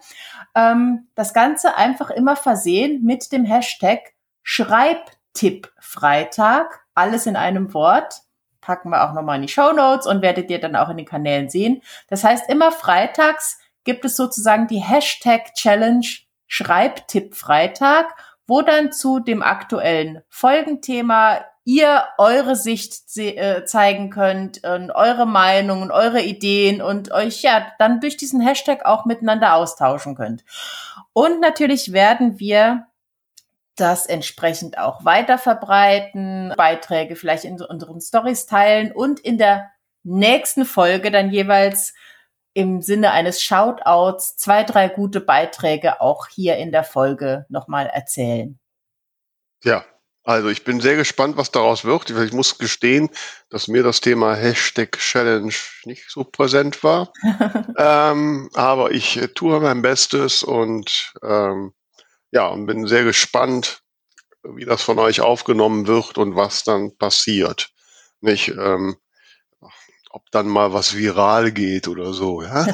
[0.56, 6.82] Ähm, das Ganze einfach immer versehen mit dem Hashtag Schreibtipp-Freitag.
[6.94, 8.22] Alles in einem Wort
[8.70, 11.08] packen wir auch nochmal in die Show Notes und werdet ihr dann auch in den
[11.08, 11.82] Kanälen sehen.
[12.08, 16.06] Das heißt, immer freitags gibt es sozusagen die Hashtag Challenge
[16.46, 18.14] Schreibtipp Freitag,
[18.46, 25.82] wo dann zu dem aktuellen Folgenthema ihr eure Sicht äh, zeigen könnt und eure Meinung
[25.82, 30.44] und eure Ideen und euch ja dann durch diesen Hashtag auch miteinander austauschen könnt.
[31.14, 32.86] Und natürlich werden wir
[33.80, 39.70] das entsprechend auch weiter verbreiten, Beiträge vielleicht in unseren Stories teilen und in der
[40.04, 41.94] nächsten Folge dann jeweils
[42.54, 48.60] im Sinne eines Shoutouts zwei, drei gute Beiträge auch hier in der Folge nochmal erzählen.
[49.64, 49.86] Ja,
[50.24, 52.10] also ich bin sehr gespannt, was daraus wird.
[52.10, 53.10] Ich muss gestehen,
[53.50, 55.54] dass mir das Thema Hashtag Challenge
[55.86, 57.12] nicht so präsent war.
[57.78, 61.74] ähm, aber ich äh, tue mein Bestes und ähm,
[62.32, 63.82] ja, und bin sehr gespannt,
[64.44, 67.72] wie das von euch aufgenommen wird und was dann passiert.
[68.22, 68.98] Nicht, ähm,
[70.12, 72.42] ob dann mal was viral geht oder so.
[72.42, 72.66] Ja,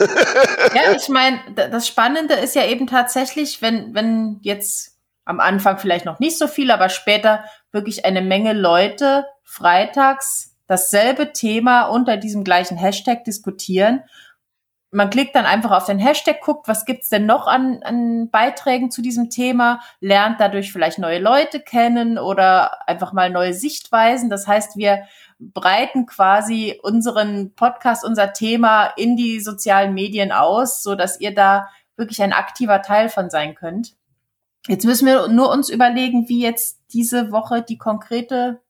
[0.73, 6.05] ja ich meine, das Spannende ist ja eben tatsächlich, wenn, wenn jetzt am Anfang vielleicht
[6.05, 12.43] noch nicht so viel, aber später wirklich eine Menge Leute freitags dasselbe Thema unter diesem
[12.43, 14.01] gleichen Hashtag diskutieren.
[14.95, 18.91] Man klickt dann einfach auf den Hashtag, guckt, was gibt's denn noch an, an Beiträgen
[18.91, 24.29] zu diesem Thema, lernt dadurch vielleicht neue Leute kennen oder einfach mal neue Sichtweisen.
[24.29, 25.03] Das heißt, wir
[25.38, 31.67] breiten quasi unseren Podcast, unser Thema in die sozialen Medien aus, so dass ihr da
[31.97, 33.97] wirklich ein aktiver Teil von sein könnt.
[34.65, 38.62] Jetzt müssen wir nur uns überlegen, wie jetzt diese Woche die konkrete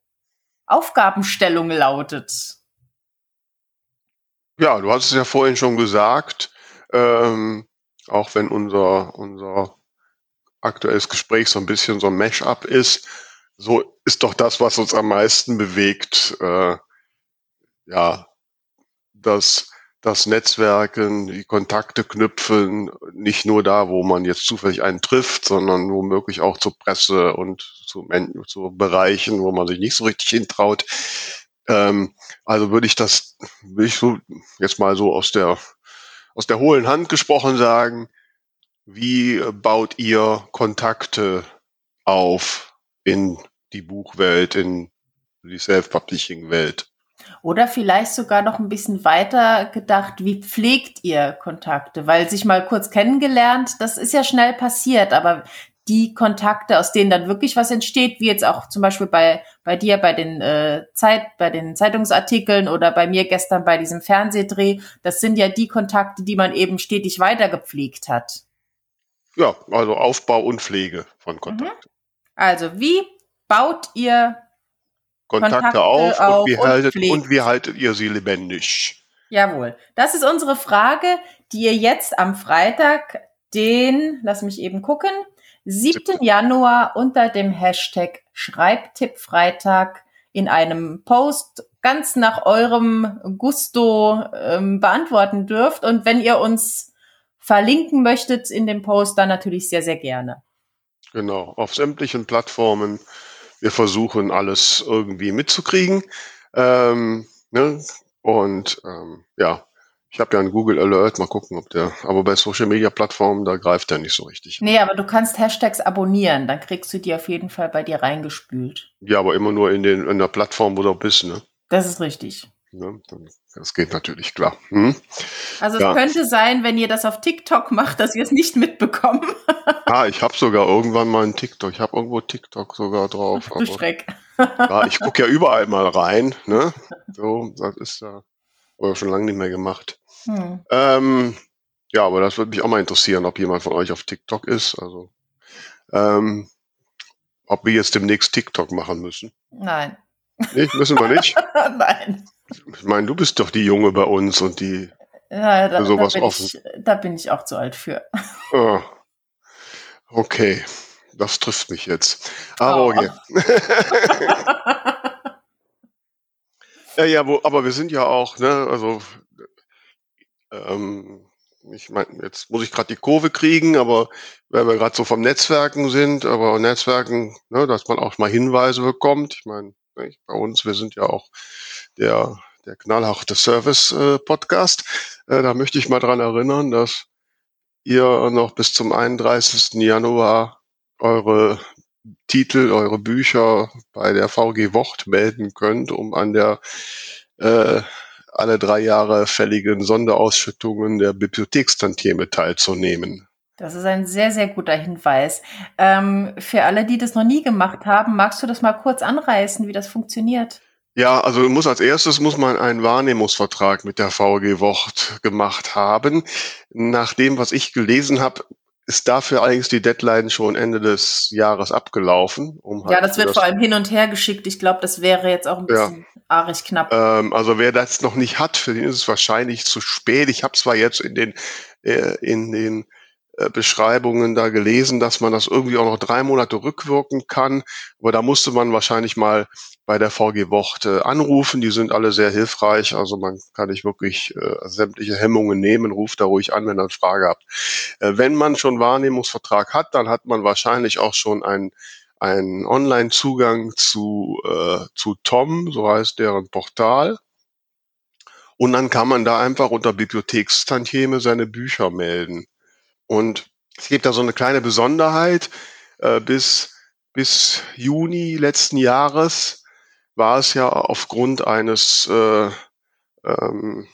[0.66, 2.65] Aufgabenstellung lautet.
[4.60, 6.52] Ja, du hast es ja vorhin schon gesagt,
[6.94, 7.68] ähm,
[8.08, 9.76] auch wenn unser, unser
[10.62, 13.08] aktuelles Gespräch so ein bisschen so ein Mash-up ist,
[13.58, 16.78] so ist doch das, was uns am meisten bewegt, äh,
[17.88, 18.28] ja,
[19.14, 19.70] das,
[20.02, 25.92] das Netzwerken, die Kontakte knüpfen, nicht nur da, wo man jetzt zufällig einen trifft, sondern
[25.92, 28.08] womöglich auch zur Presse und zu,
[28.48, 30.86] zu Bereichen, wo man sich nicht so richtig hintraut.
[31.68, 34.18] Ähm, also würde ich das, würde ich so
[34.60, 35.58] jetzt mal so aus der,
[36.36, 38.10] aus der hohlen Hand gesprochen sagen,
[38.86, 41.44] wie baut ihr Kontakte
[42.04, 42.74] auf
[43.04, 43.38] in
[43.74, 44.92] die Buchwelt, in
[45.44, 46.88] die Self-Publishing-Welt?
[47.42, 52.08] Oder vielleicht sogar noch ein bisschen weiter gedacht, wie pflegt ihr Kontakte?
[52.08, 55.44] Weil sich mal kurz kennengelernt, das ist ja schnell passiert, aber
[55.88, 59.76] die Kontakte, aus denen dann wirklich was entsteht, wie jetzt auch zum Beispiel bei, bei
[59.76, 64.80] dir bei den äh, Zeit, bei den Zeitungsartikeln oder bei mir gestern bei diesem Fernsehdreh,
[65.04, 68.42] das sind ja die Kontakte, die man eben stetig weiter gepflegt hat.
[69.36, 71.90] Ja, also Aufbau und Pflege von Kontakten.
[71.90, 72.34] Mhm.
[72.36, 73.04] Also wie
[73.48, 74.38] baut ihr
[75.28, 79.06] Kontakte, Kontakte auf, auf, und, wie und, haltet, und wie haltet ihr sie lebendig?
[79.30, 79.76] Jawohl.
[79.96, 81.08] Das ist unsere Frage,
[81.52, 83.22] die ihr jetzt am Freitag,
[83.54, 85.12] den, lass mich eben gucken,
[85.66, 86.22] 7.
[86.22, 95.84] Januar unter dem Hashtag Schreibtippfreitag in einem Post ganz nach eurem Gusto ähm, beantworten dürft.
[95.84, 96.94] Und wenn ihr uns
[97.40, 100.44] verlinken möchtet in dem Post, dann natürlich sehr, sehr gerne.
[101.14, 103.00] Genau, auf sämtlichen Plattformen.
[103.62, 106.04] Wir versuchen alles irgendwie mitzukriegen.
[106.54, 107.84] Ähm, ne?
[108.22, 109.66] Und ähm, ja,
[110.16, 113.44] ich habe ja einen Google Alert, mal gucken, ob der, aber bei Social Media Plattformen,
[113.44, 114.60] da greift der nicht so richtig.
[114.62, 118.02] Nee, aber du kannst Hashtags abonnieren, dann kriegst du die auf jeden Fall bei dir
[118.02, 118.94] reingespült.
[119.02, 121.42] Ja, aber immer nur in, den, in der Plattform, wo du bist, ne?
[121.68, 122.48] Das ist richtig.
[122.72, 122.94] Ja,
[123.56, 124.56] das geht natürlich klar.
[124.70, 124.96] Hm?
[125.60, 125.90] Also ja.
[125.92, 129.20] es könnte sein, wenn ihr das auf TikTok macht, dass wir es nicht mitbekommen.
[129.86, 131.74] ah, ich habe sogar irgendwann mal einen TikTok.
[131.74, 133.50] Ich habe irgendwo TikTok sogar drauf.
[133.54, 134.06] Du Schreck.
[134.38, 136.36] ja, ich gucke ja überall mal rein.
[136.46, 136.74] Ne?
[137.14, 138.24] So, das ist ja
[138.78, 140.00] aber schon lange nicht mehr gemacht.
[140.26, 140.66] Hm.
[140.70, 141.38] Ähm,
[141.92, 144.76] ja, aber das würde mich auch mal interessieren, ob jemand von euch auf TikTok ist.
[144.80, 145.10] Also,
[145.92, 146.50] ähm,
[147.48, 149.32] ob wir jetzt demnächst TikTok machen müssen.
[149.52, 149.98] Nein.
[150.54, 151.36] Nee, müssen wir nicht?
[151.78, 152.26] Nein.
[152.50, 154.90] Ich meine, du bist doch die Junge bei uns und die
[155.30, 156.46] ja, da, sowas da offen.
[156.46, 158.04] Ich, da bin ich auch zu alt für.
[158.54, 158.82] Ah,
[160.10, 160.64] okay,
[161.14, 162.32] das trifft mich jetzt.
[162.60, 162.90] Aber oh.
[162.90, 163.10] okay.
[166.98, 169.02] ja, ja, wo, aber wir sind ja auch, ne, also
[170.52, 171.26] ähm,
[171.72, 174.10] ich meine, jetzt muss ich gerade die Kurve kriegen, aber
[174.50, 178.82] weil wir gerade so vom Netzwerken sind, aber Netzwerken, ne, dass man auch mal Hinweise
[178.82, 179.36] bekommt.
[179.40, 181.28] Ich meine, bei uns, wir sind ja auch
[181.98, 184.84] der, der knallharte Service-Podcast.
[185.28, 187.06] Äh, äh, da möchte ich mal dran erinnern, dass
[187.84, 189.82] ihr noch bis zum 31.
[189.82, 190.62] Januar
[191.00, 191.60] eure
[192.28, 196.60] Titel, eure Bücher bei der VG Wort melden könnt, um an der
[197.38, 197.82] äh,
[198.36, 203.28] alle drei Jahre fälligen Sonderausschüttungen der Bibliothekstantieme teilzunehmen.
[203.58, 205.42] Das ist ein sehr, sehr guter Hinweis.
[205.78, 209.66] Ähm, für alle, die das noch nie gemacht haben, magst du das mal kurz anreißen,
[209.68, 210.62] wie das funktioniert?
[210.98, 216.24] Ja, also muss als erstes muss man einen Wahrnehmungsvertrag mit der VG Wort gemacht haben.
[216.70, 218.46] Nach dem, was ich gelesen habe,
[218.88, 222.60] ist dafür allerdings die Deadline schon Ende des Jahres abgelaufen.
[222.62, 224.46] Um halt ja, das wird das vor allem hin und her geschickt.
[224.46, 226.22] Ich glaube, das wäre jetzt auch ein bisschen ja.
[226.28, 226.94] aarig knapp.
[226.94, 230.30] Ähm, also wer das noch nicht hat, für den ist es wahrscheinlich zu spät.
[230.30, 231.34] Ich habe zwar jetzt in den
[231.82, 232.86] äh, in den
[233.52, 237.64] Beschreibungen da gelesen, dass man das irgendwie auch noch drei Monate rückwirken kann.
[238.00, 239.48] Aber da musste man wahrscheinlich mal
[239.86, 241.62] bei der VG Wort äh, anrufen.
[241.62, 242.96] Die sind alle sehr hilfreich.
[242.96, 245.92] Also man kann nicht wirklich äh, sämtliche Hemmungen nehmen.
[245.92, 247.44] Ruft da ruhig an, wenn ihr eine Frage habt.
[248.00, 251.72] Äh, wenn man schon Wahrnehmungsvertrag hat, dann hat man wahrscheinlich auch schon einen
[252.18, 257.18] einen Online-Zugang zu, äh, zu Tom, so heißt deren Portal.
[258.58, 262.46] Und dann kann man da einfach unter Bibliothekstantieme seine Bücher melden.
[263.08, 265.50] Und es gibt da so eine kleine Besonderheit.
[266.00, 266.74] Äh, bis,
[267.14, 269.64] bis Juni letzten Jahres
[270.16, 272.50] war es ja aufgrund eines, äh,
[273.26, 273.88] ähm,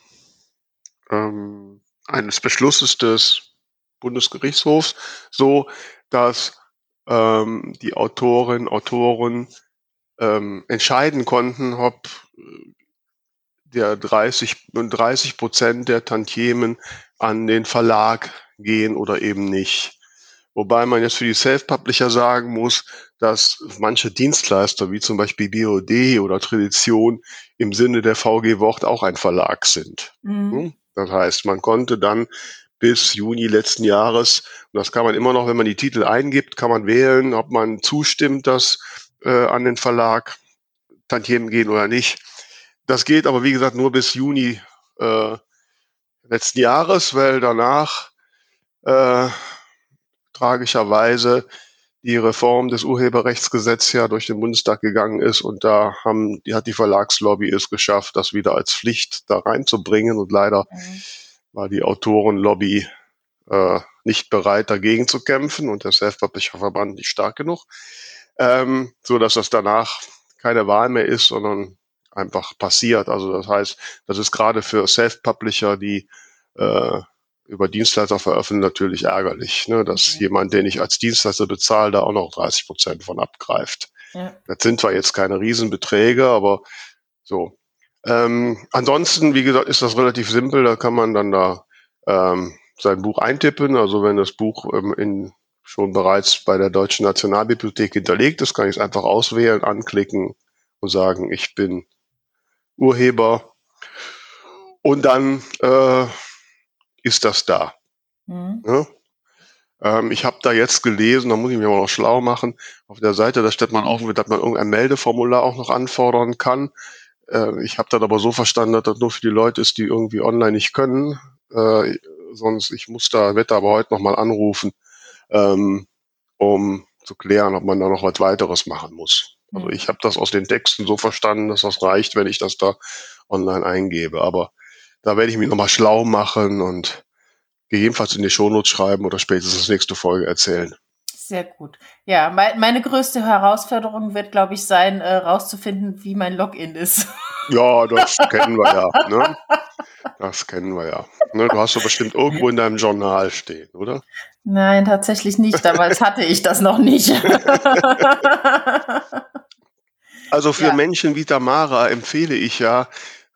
[1.10, 3.56] ähm, eines Beschlusses des
[4.00, 4.96] Bundesgerichtshofs
[5.32, 5.70] so,
[6.10, 6.60] dass
[7.08, 9.48] ähm, die Autorinnen, Autoren
[10.20, 12.08] ähm, entscheiden konnten, ob
[12.38, 12.74] äh,
[13.64, 16.78] der 30, 30 Prozent der Tantiemen
[17.20, 18.30] an den Verlag
[18.64, 19.98] gehen oder eben nicht.
[20.54, 22.86] Wobei man jetzt für die Self-Publisher sagen muss,
[23.20, 27.22] dass manche Dienstleister wie zum Beispiel BOD oder Tradition
[27.58, 30.14] im Sinne der VG Wort auch ein Verlag sind.
[30.24, 30.52] Mhm.
[30.52, 30.74] Hm?
[30.94, 32.28] Das heißt, man konnte dann
[32.80, 34.44] bis Juni letzten Jahres.
[34.74, 37.50] Und das kann man immer noch, wenn man die Titel eingibt, kann man wählen, ob
[37.50, 38.80] man zustimmt, dass
[39.24, 40.36] äh, an den Verlag
[41.08, 42.20] Tantiemen gehen oder nicht.
[42.88, 44.60] Das geht aber, wie gesagt, nur bis Juni
[45.00, 45.38] äh,
[46.24, 48.11] letzten Jahres, weil danach
[48.84, 49.28] äh,
[50.34, 51.48] tragischerweise
[52.04, 56.66] die Reform des Urheberrechtsgesetzes ja durch den Bundestag gegangen ist und da haben, die hat
[56.66, 61.02] die Verlagslobby es geschafft, das wieder als Pflicht da reinzubringen und leider mhm.
[61.54, 62.88] war die Autorenlobby
[63.50, 67.66] äh, nicht bereit dagegen zu kämpfen und der Self-Publisher-Verband nicht stark genug,
[68.40, 70.02] ähm, so dass das danach
[70.40, 71.78] keine Wahl mehr ist, sondern
[72.10, 73.10] einfach passiert.
[73.10, 73.78] Also das heißt,
[74.08, 76.10] das ist gerade für Self-Publisher, die
[76.56, 77.02] äh,
[77.48, 79.84] über Dienstleister veröffentlichen, natürlich ärgerlich, ne?
[79.84, 80.22] dass mhm.
[80.22, 83.90] jemand, den ich als Dienstleister bezahle, da auch noch 30 Prozent von abgreift.
[84.14, 84.36] Ja.
[84.48, 86.62] Das sind zwar jetzt keine Riesenbeträge, aber
[87.24, 87.58] so.
[88.06, 90.64] Ähm, ansonsten, wie gesagt, ist das relativ simpel.
[90.64, 91.66] Da kann man dann da
[92.08, 93.76] ähm, sein Buch eintippen.
[93.78, 95.34] Also wenn das Buch ähm, in,
[95.64, 100.36] schon bereits bei der Deutschen Nationalbibliothek hinterlegt ist, kann ich es einfach auswählen, anklicken
[100.80, 101.86] und sagen, ich bin
[102.76, 103.54] Urheber.
[104.82, 106.06] Und dann äh,
[107.04, 107.74] ist das da.
[108.28, 108.64] Mhm.
[108.66, 108.88] Ja?
[109.82, 113.00] Ähm, ich habe da jetzt gelesen, da muss ich mich mal noch schlau machen, auf
[113.00, 116.72] der Seite, da steht man auch, dass man irgendein Meldeformular auch noch anfordern kann.
[117.28, 119.84] Äh, ich habe das aber so verstanden, dass das nur für die Leute ist, die
[119.84, 121.20] irgendwie online nicht können.
[121.52, 121.98] Äh,
[122.34, 124.72] sonst, ich muss da, werde aber heute nochmal anrufen,
[125.30, 125.88] ähm,
[126.38, 129.38] um zu klären, ob man da noch was weiteres machen muss.
[129.54, 129.74] Also mhm.
[129.74, 132.76] ich habe das aus den Texten so verstanden, dass das reicht, wenn ich das da
[133.30, 134.22] online eingebe.
[134.22, 134.52] Aber
[135.04, 137.04] da werde ich mich nochmal schlau machen und
[137.70, 140.76] gegebenenfalls in die Shownotes schreiben oder spätestens nächste Folge erzählen.
[141.32, 141.80] Sehr gut.
[142.06, 147.08] Ja, mein, meine größte Herausforderung wird, glaube ich, sein, äh, rauszufinden, wie mein Login ist.
[147.50, 148.88] Ja, das kennen wir ja.
[149.10, 149.36] Ne?
[150.20, 151.06] Das kennen wir ja.
[151.34, 154.04] Ne, du hast doch bestimmt irgendwo in deinem Journal stehen, oder?
[154.44, 155.66] Nein, tatsächlich nicht.
[155.66, 157.10] Damals hatte ich das noch nicht.
[160.32, 160.74] also für ja.
[160.74, 162.88] Menschen wie Tamara empfehle ich ja,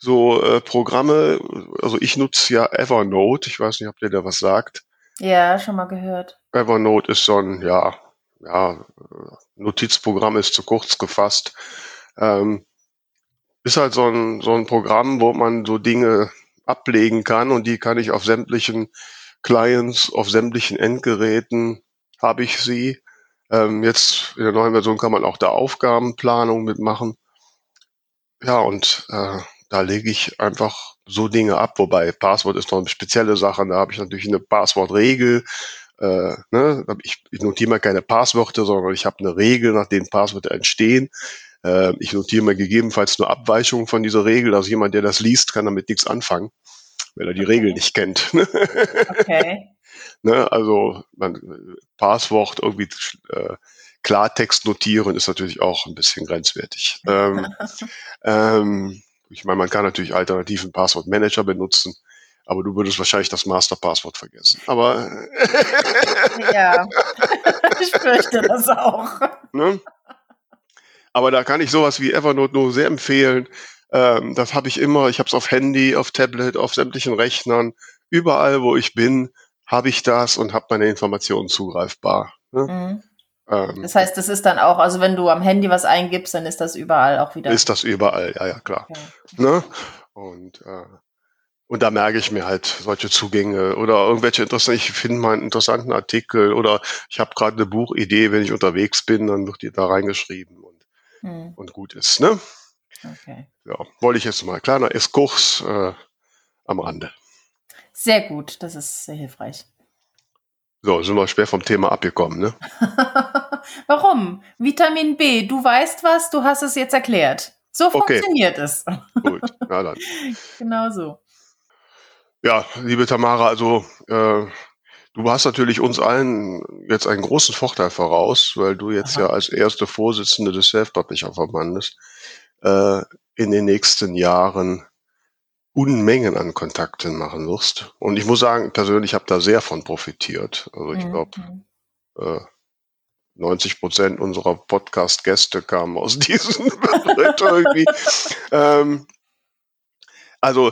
[0.05, 1.39] so äh, Programme,
[1.81, 4.83] also ich nutze ja Evernote, ich weiß nicht, ob der da was sagt.
[5.19, 6.39] Ja, schon mal gehört.
[6.53, 7.97] Evernote ist so ein, ja,
[8.39, 8.85] ja,
[9.55, 11.53] Notizprogramm ist zu kurz gefasst.
[12.17, 12.65] Ähm,
[13.63, 16.29] ist halt so ein, so ein Programm, wo man so Dinge
[16.65, 18.89] ablegen kann und die kann ich auf sämtlichen
[19.41, 21.81] Clients, auf sämtlichen Endgeräten
[22.21, 23.01] habe ich sie.
[23.51, 27.15] Ähm, jetzt in der neuen Version kann man auch da Aufgabenplanung mitmachen.
[28.43, 29.39] Ja, und äh,
[29.75, 33.67] da lege ich einfach so Dinge ab, wobei Passwort ist noch eine spezielle Sache.
[33.67, 35.43] Da habe ich natürlich eine Passwortregel.
[35.99, 36.85] Äh, ne?
[37.03, 41.09] ich, ich notiere mir keine Passwörter, sondern ich habe eine Regel, nach denen Passwörter entstehen.
[41.65, 44.55] Äh, ich notiere mir gegebenenfalls nur Abweichungen von dieser Regel.
[44.55, 46.51] Also jemand, der das liest, kann damit nichts anfangen,
[47.15, 47.51] wenn er die okay.
[47.51, 48.31] Regel nicht kennt.
[48.33, 49.67] okay.
[50.21, 50.49] ne?
[50.53, 51.37] Also man,
[51.97, 52.87] Passwort irgendwie
[53.29, 53.55] äh,
[54.03, 57.01] Klartext notieren ist natürlich auch ein bisschen grenzwertig.
[57.07, 57.45] ähm,
[58.23, 61.93] ähm, ich meine, man kann natürlich alternativen Passwortmanager benutzen,
[62.45, 64.61] aber du würdest wahrscheinlich das Masterpasswort vergessen.
[64.67, 65.09] Aber
[66.53, 66.87] ja,
[67.79, 69.19] ich fürchte das auch.
[69.51, 69.79] Ne?
[71.13, 73.47] Aber da kann ich sowas wie Evernote nur sehr empfehlen.
[73.91, 75.09] Ähm, das habe ich immer.
[75.09, 77.73] Ich habe es auf Handy, auf Tablet, auf sämtlichen Rechnern.
[78.09, 79.31] Überall, wo ich bin,
[79.65, 82.33] habe ich das und habe meine Informationen zugreifbar.
[82.51, 82.67] Ne?
[82.67, 83.03] Mhm.
[83.49, 86.45] Ähm, das heißt, das ist dann auch, also wenn du am Handy was eingibst, dann
[86.45, 87.51] ist das überall auch wieder.
[87.51, 88.87] Ist das überall, ja, ja, klar.
[88.89, 89.41] Okay.
[89.41, 89.63] Ne?
[90.13, 90.85] Und, äh,
[91.67, 95.43] und da merke ich mir halt solche Zugänge oder irgendwelche interessanten, ich finde mal einen
[95.43, 99.71] interessanten Artikel oder ich habe gerade eine Buchidee, wenn ich unterwegs bin, dann wird die
[99.71, 100.85] da reingeschrieben und,
[101.21, 101.53] hm.
[101.55, 102.39] und gut ist, ne?
[103.03, 103.47] Okay.
[103.65, 104.59] Ja, wollte ich jetzt mal.
[104.61, 105.93] Kleiner Esskurs äh,
[106.65, 107.11] am Rande.
[107.93, 109.65] Sehr gut, das ist sehr hilfreich.
[110.85, 112.53] So, sind wir schwer vom Thema abgekommen, ne?
[113.87, 114.43] Warum?
[114.59, 117.53] Vitamin B, du weißt was, du hast es jetzt erklärt.
[117.71, 118.19] So okay.
[118.19, 118.85] funktioniert es.
[119.23, 119.97] Gut, na dann.
[120.59, 121.17] genau so.
[122.43, 124.45] Ja, liebe Tamara, also äh,
[125.15, 129.25] du hast natürlich uns allen jetzt einen großen Vorteil voraus, weil du jetzt Aha.
[129.25, 131.97] ja als erste Vorsitzende des Self-Publisher-Verbandes
[132.61, 133.01] äh,
[133.33, 134.85] in den nächsten Jahren
[135.75, 137.93] Unmengen an Kontakten machen wirst.
[137.99, 140.69] Und ich muss sagen, persönlich habe da sehr von profitiert.
[140.73, 141.65] Also ich glaube, mhm.
[142.17, 142.39] äh,
[143.35, 146.71] 90 Prozent unserer Podcast-Gäste kamen aus diesen
[147.41, 147.85] irgendwie.
[148.51, 149.05] ähm,
[150.39, 150.71] also,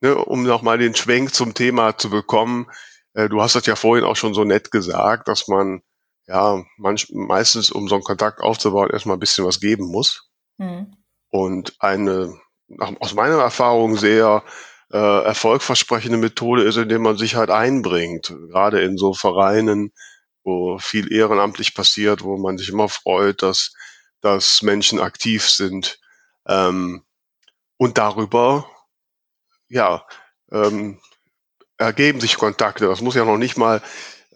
[0.00, 2.66] ne, um nochmal den Schwenk zum Thema zu bekommen,
[3.14, 5.80] äh, du hast das ja vorhin auch schon so nett gesagt, dass man
[6.26, 10.28] ja manch, meistens, um so einen Kontakt aufzubauen, erstmal ein bisschen was geben muss.
[10.58, 10.96] Mhm.
[11.30, 12.41] Und eine
[12.76, 14.42] nach, aus meiner Erfahrung sehr
[14.92, 19.92] äh, erfolgversprechende Methode ist, indem man sich halt einbringt, gerade in so Vereinen,
[20.44, 23.72] wo viel ehrenamtlich passiert, wo man sich immer freut, dass,
[24.20, 25.98] dass Menschen aktiv sind.
[26.46, 27.04] Ähm,
[27.76, 28.68] und darüber,
[29.68, 30.04] ja,
[30.50, 31.00] ähm,
[31.78, 32.86] ergeben sich Kontakte.
[32.86, 33.82] Das muss ja noch nicht mal